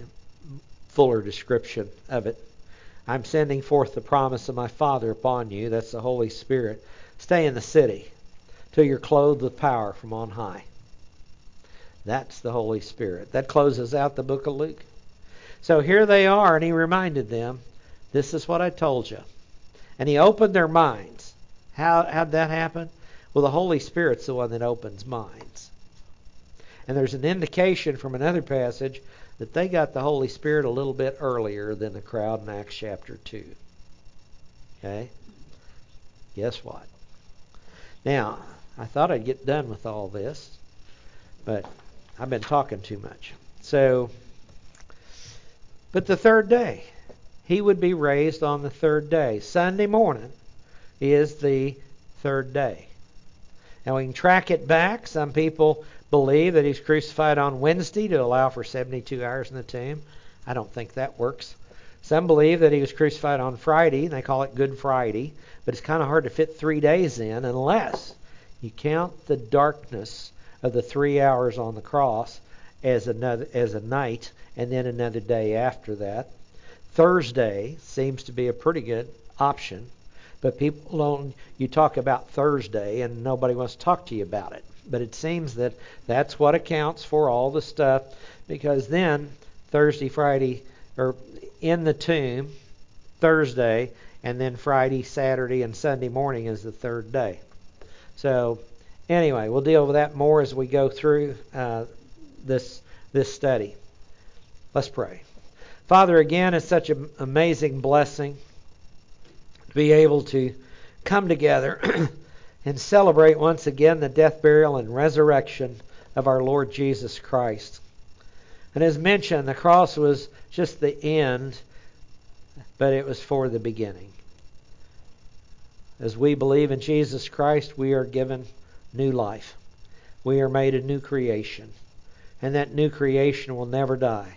fuller 0.88 1.22
description 1.22 1.88
of 2.08 2.26
it. 2.26 2.36
I'm 3.06 3.24
sending 3.24 3.62
forth 3.62 3.94
the 3.94 4.00
promise 4.00 4.48
of 4.48 4.56
my 4.56 4.66
Father 4.66 5.12
upon 5.12 5.52
you. 5.52 5.70
That's 5.70 5.92
the 5.92 6.00
Holy 6.00 6.30
Spirit. 6.30 6.84
Stay 7.18 7.46
in 7.46 7.54
the 7.54 7.60
city 7.60 8.10
till 8.72 8.82
you're 8.82 8.98
clothed 8.98 9.42
with 9.42 9.58
power 9.58 9.92
from 9.92 10.12
on 10.12 10.30
high. 10.30 10.64
That's 12.04 12.40
the 12.40 12.50
Holy 12.50 12.80
Spirit. 12.80 13.30
That 13.30 13.46
closes 13.46 13.94
out 13.94 14.16
the 14.16 14.24
book 14.24 14.48
of 14.48 14.56
Luke. 14.56 14.82
So 15.62 15.80
here 15.80 16.06
they 16.06 16.26
are, 16.26 16.56
and 16.56 16.64
he 16.64 16.72
reminded 16.72 17.30
them, 17.30 17.60
This 18.10 18.34
is 18.34 18.48
what 18.48 18.60
I 18.60 18.70
told 18.70 19.10
you. 19.10 19.20
And 19.98 20.08
he 20.08 20.18
opened 20.18 20.54
their 20.54 20.68
minds. 20.68 21.32
How 21.74 22.02
how'd 22.04 22.32
that 22.32 22.50
happen? 22.50 22.90
Well, 23.32 23.42
the 23.42 23.50
Holy 23.50 23.78
Spirit's 23.78 24.26
the 24.26 24.34
one 24.34 24.50
that 24.50 24.62
opens 24.62 25.06
minds. 25.06 25.70
And 26.86 26.96
there's 26.96 27.14
an 27.14 27.24
indication 27.24 27.96
from 27.96 28.14
another 28.14 28.42
passage 28.42 29.00
that 29.38 29.54
they 29.54 29.68
got 29.68 29.94
the 29.94 30.02
Holy 30.02 30.28
Spirit 30.28 30.64
a 30.64 30.70
little 30.70 30.92
bit 30.92 31.16
earlier 31.20 31.74
than 31.74 31.92
the 31.92 32.00
crowd 32.00 32.42
in 32.42 32.48
Acts 32.48 32.74
chapter 32.74 33.16
2. 33.24 33.44
Okay? 34.78 35.08
Guess 36.34 36.64
what? 36.64 36.86
Now, 38.04 38.38
I 38.76 38.84
thought 38.86 39.12
I'd 39.12 39.24
get 39.24 39.46
done 39.46 39.68
with 39.68 39.86
all 39.86 40.08
this, 40.08 40.50
but 41.44 41.64
I've 42.18 42.30
been 42.30 42.40
talking 42.40 42.80
too 42.80 42.98
much. 42.98 43.32
So, 43.60 44.10
but 45.92 46.06
the 46.06 46.16
third 46.16 46.48
day, 46.48 46.84
he 47.44 47.60
would 47.60 47.80
be 47.80 47.94
raised 47.94 48.42
on 48.42 48.62
the 48.62 48.70
third 48.70 49.10
day. 49.10 49.40
Sunday 49.40 49.86
morning 49.86 50.32
is 51.00 51.36
the 51.36 51.76
third 52.22 52.52
day. 52.52 52.86
And 53.84 53.94
we 53.94 54.04
can 54.04 54.12
track 54.12 54.50
it 54.50 54.66
back. 54.66 55.06
Some 55.06 55.32
people 55.32 55.84
believe 56.10 56.54
that 56.54 56.64
he's 56.64 56.80
crucified 56.80 57.38
on 57.38 57.60
Wednesday 57.60 58.08
to 58.08 58.16
allow 58.16 58.48
for 58.48 58.64
72 58.64 59.24
hours 59.24 59.50
in 59.50 59.56
the 59.56 59.62
tomb. 59.62 60.02
I 60.46 60.54
don't 60.54 60.72
think 60.72 60.94
that 60.94 61.18
works. 61.18 61.54
Some 62.02 62.26
believe 62.26 62.60
that 62.60 62.72
he 62.72 62.80
was 62.80 62.92
crucified 62.92 63.40
on 63.40 63.56
Friday, 63.56 64.04
and 64.04 64.12
they 64.12 64.22
call 64.22 64.42
it 64.42 64.54
Good 64.54 64.78
Friday, 64.78 65.32
but 65.64 65.74
it's 65.74 65.80
kind 65.80 66.02
of 66.02 66.08
hard 66.08 66.24
to 66.24 66.30
fit 66.30 66.56
three 66.56 66.80
days 66.80 67.18
in 67.18 67.44
unless 67.44 68.14
you 68.60 68.70
count 68.70 69.26
the 69.26 69.36
darkness 69.36 70.32
of 70.62 70.72
the 70.72 70.82
three 70.82 71.20
hours 71.20 71.58
on 71.58 71.74
the 71.74 71.80
cross 71.80 72.40
as 72.82 73.08
another 73.08 73.46
as 73.54 73.74
a 73.74 73.80
night, 73.80 74.32
and 74.56 74.70
then 74.70 74.86
another 74.86 75.20
day 75.20 75.54
after 75.54 75.94
that. 75.96 76.28
Thursday 76.94 77.76
seems 77.80 78.24
to 78.24 78.32
be 78.32 78.48
a 78.48 78.52
pretty 78.52 78.82
good 78.82 79.08
option, 79.38 79.86
but 80.40 80.58
people 80.58 80.98
don't. 80.98 81.34
You 81.58 81.68
talk 81.68 81.96
about 81.96 82.30
Thursday, 82.30 83.00
and 83.00 83.24
nobody 83.24 83.54
wants 83.54 83.76
to 83.76 83.80
talk 83.80 84.06
to 84.06 84.14
you 84.14 84.22
about 84.22 84.52
it. 84.52 84.64
But 84.90 85.00
it 85.00 85.14
seems 85.14 85.54
that 85.54 85.74
that's 86.06 86.38
what 86.38 86.54
accounts 86.54 87.04
for 87.04 87.28
all 87.28 87.50
the 87.50 87.62
stuff, 87.62 88.02
because 88.48 88.88
then 88.88 89.30
Thursday, 89.70 90.08
Friday, 90.08 90.62
or 90.96 91.14
in 91.60 91.84
the 91.84 91.94
tomb, 91.94 92.50
Thursday, 93.20 93.90
and 94.24 94.40
then 94.40 94.56
Friday, 94.56 95.02
Saturday, 95.02 95.62
and 95.62 95.74
Sunday 95.74 96.08
morning 96.08 96.46
is 96.46 96.62
the 96.62 96.72
third 96.72 97.12
day. 97.12 97.40
So 98.16 98.58
anyway, 99.08 99.48
we'll 99.48 99.62
deal 99.62 99.86
with 99.86 99.94
that 99.94 100.14
more 100.14 100.42
as 100.42 100.54
we 100.54 100.66
go 100.66 100.88
through 100.88 101.36
uh, 101.54 101.84
this 102.44 102.82
this 103.12 103.32
study. 103.32 103.76
Let's 104.74 104.88
pray. 104.88 105.22
Father, 105.86 106.18
again, 106.18 106.54
it's 106.54 106.66
such 106.66 106.90
an 106.90 107.10
amazing 107.18 107.80
blessing 107.80 108.38
to 109.68 109.74
be 109.74 109.92
able 109.92 110.22
to 110.24 110.54
come 111.04 111.28
together 111.28 112.08
and 112.64 112.80
celebrate 112.80 113.38
once 113.38 113.66
again 113.66 114.00
the 114.00 114.08
death, 114.08 114.40
burial, 114.40 114.76
and 114.76 114.94
resurrection 114.94 115.80
of 116.16 116.26
our 116.26 116.42
Lord 116.42 116.72
Jesus 116.72 117.18
Christ. 117.18 117.80
And 118.74 118.82
as 118.82 118.96
mentioned, 118.96 119.46
the 119.46 119.54
cross 119.54 119.96
was 119.96 120.28
just 120.50 120.80
the 120.80 121.04
end, 121.04 121.58
but 122.78 122.92
it 122.94 123.04
was 123.04 123.20
for 123.20 123.48
the 123.48 123.58
beginning. 123.58 124.12
As 126.00 126.16
we 126.16 126.34
believe 126.34 126.70
in 126.70 126.80
Jesus 126.80 127.28
Christ, 127.28 127.76
we 127.76 127.92
are 127.92 128.04
given 128.04 128.46
new 128.92 129.12
life. 129.12 129.56
We 130.24 130.40
are 130.40 130.48
made 130.48 130.74
a 130.74 130.80
new 130.80 131.00
creation. 131.00 131.72
And 132.42 132.56
that 132.56 132.74
new 132.74 132.90
creation 132.90 133.56
will 133.56 133.66
never 133.66 133.96
die. 133.96 134.36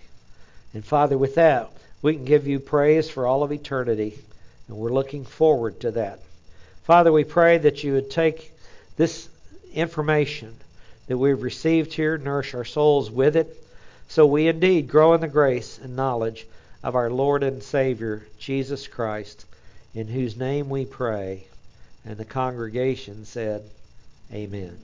And 0.73 0.85
Father, 0.85 1.17
with 1.17 1.35
that, 1.35 1.71
we 2.01 2.13
can 2.13 2.25
give 2.25 2.47
you 2.47 2.59
praise 2.59 3.09
for 3.09 3.25
all 3.25 3.43
of 3.43 3.51
eternity. 3.51 4.17
And 4.67 4.77
we're 4.77 4.93
looking 4.93 5.25
forward 5.25 5.79
to 5.81 5.91
that. 5.91 6.19
Father, 6.83 7.11
we 7.11 7.23
pray 7.23 7.57
that 7.57 7.83
you 7.83 7.93
would 7.93 8.11
take 8.11 8.51
this 8.95 9.27
information 9.73 10.55
that 11.07 11.17
we've 11.17 11.41
received 11.41 11.93
here, 11.93 12.17
nourish 12.17 12.53
our 12.53 12.65
souls 12.65 13.09
with 13.11 13.35
it, 13.35 13.55
so 14.07 14.25
we 14.25 14.47
indeed 14.47 14.87
grow 14.87 15.13
in 15.13 15.21
the 15.21 15.27
grace 15.27 15.79
and 15.81 15.95
knowledge 15.95 16.45
of 16.83 16.95
our 16.95 17.09
Lord 17.09 17.43
and 17.43 17.61
Savior, 17.63 18.25
Jesus 18.37 18.87
Christ, 18.87 19.45
in 19.93 20.07
whose 20.07 20.37
name 20.37 20.69
we 20.69 20.85
pray. 20.85 21.47
And 22.05 22.17
the 22.17 22.25
congregation 22.25 23.25
said, 23.25 23.63
Amen. 24.31 24.77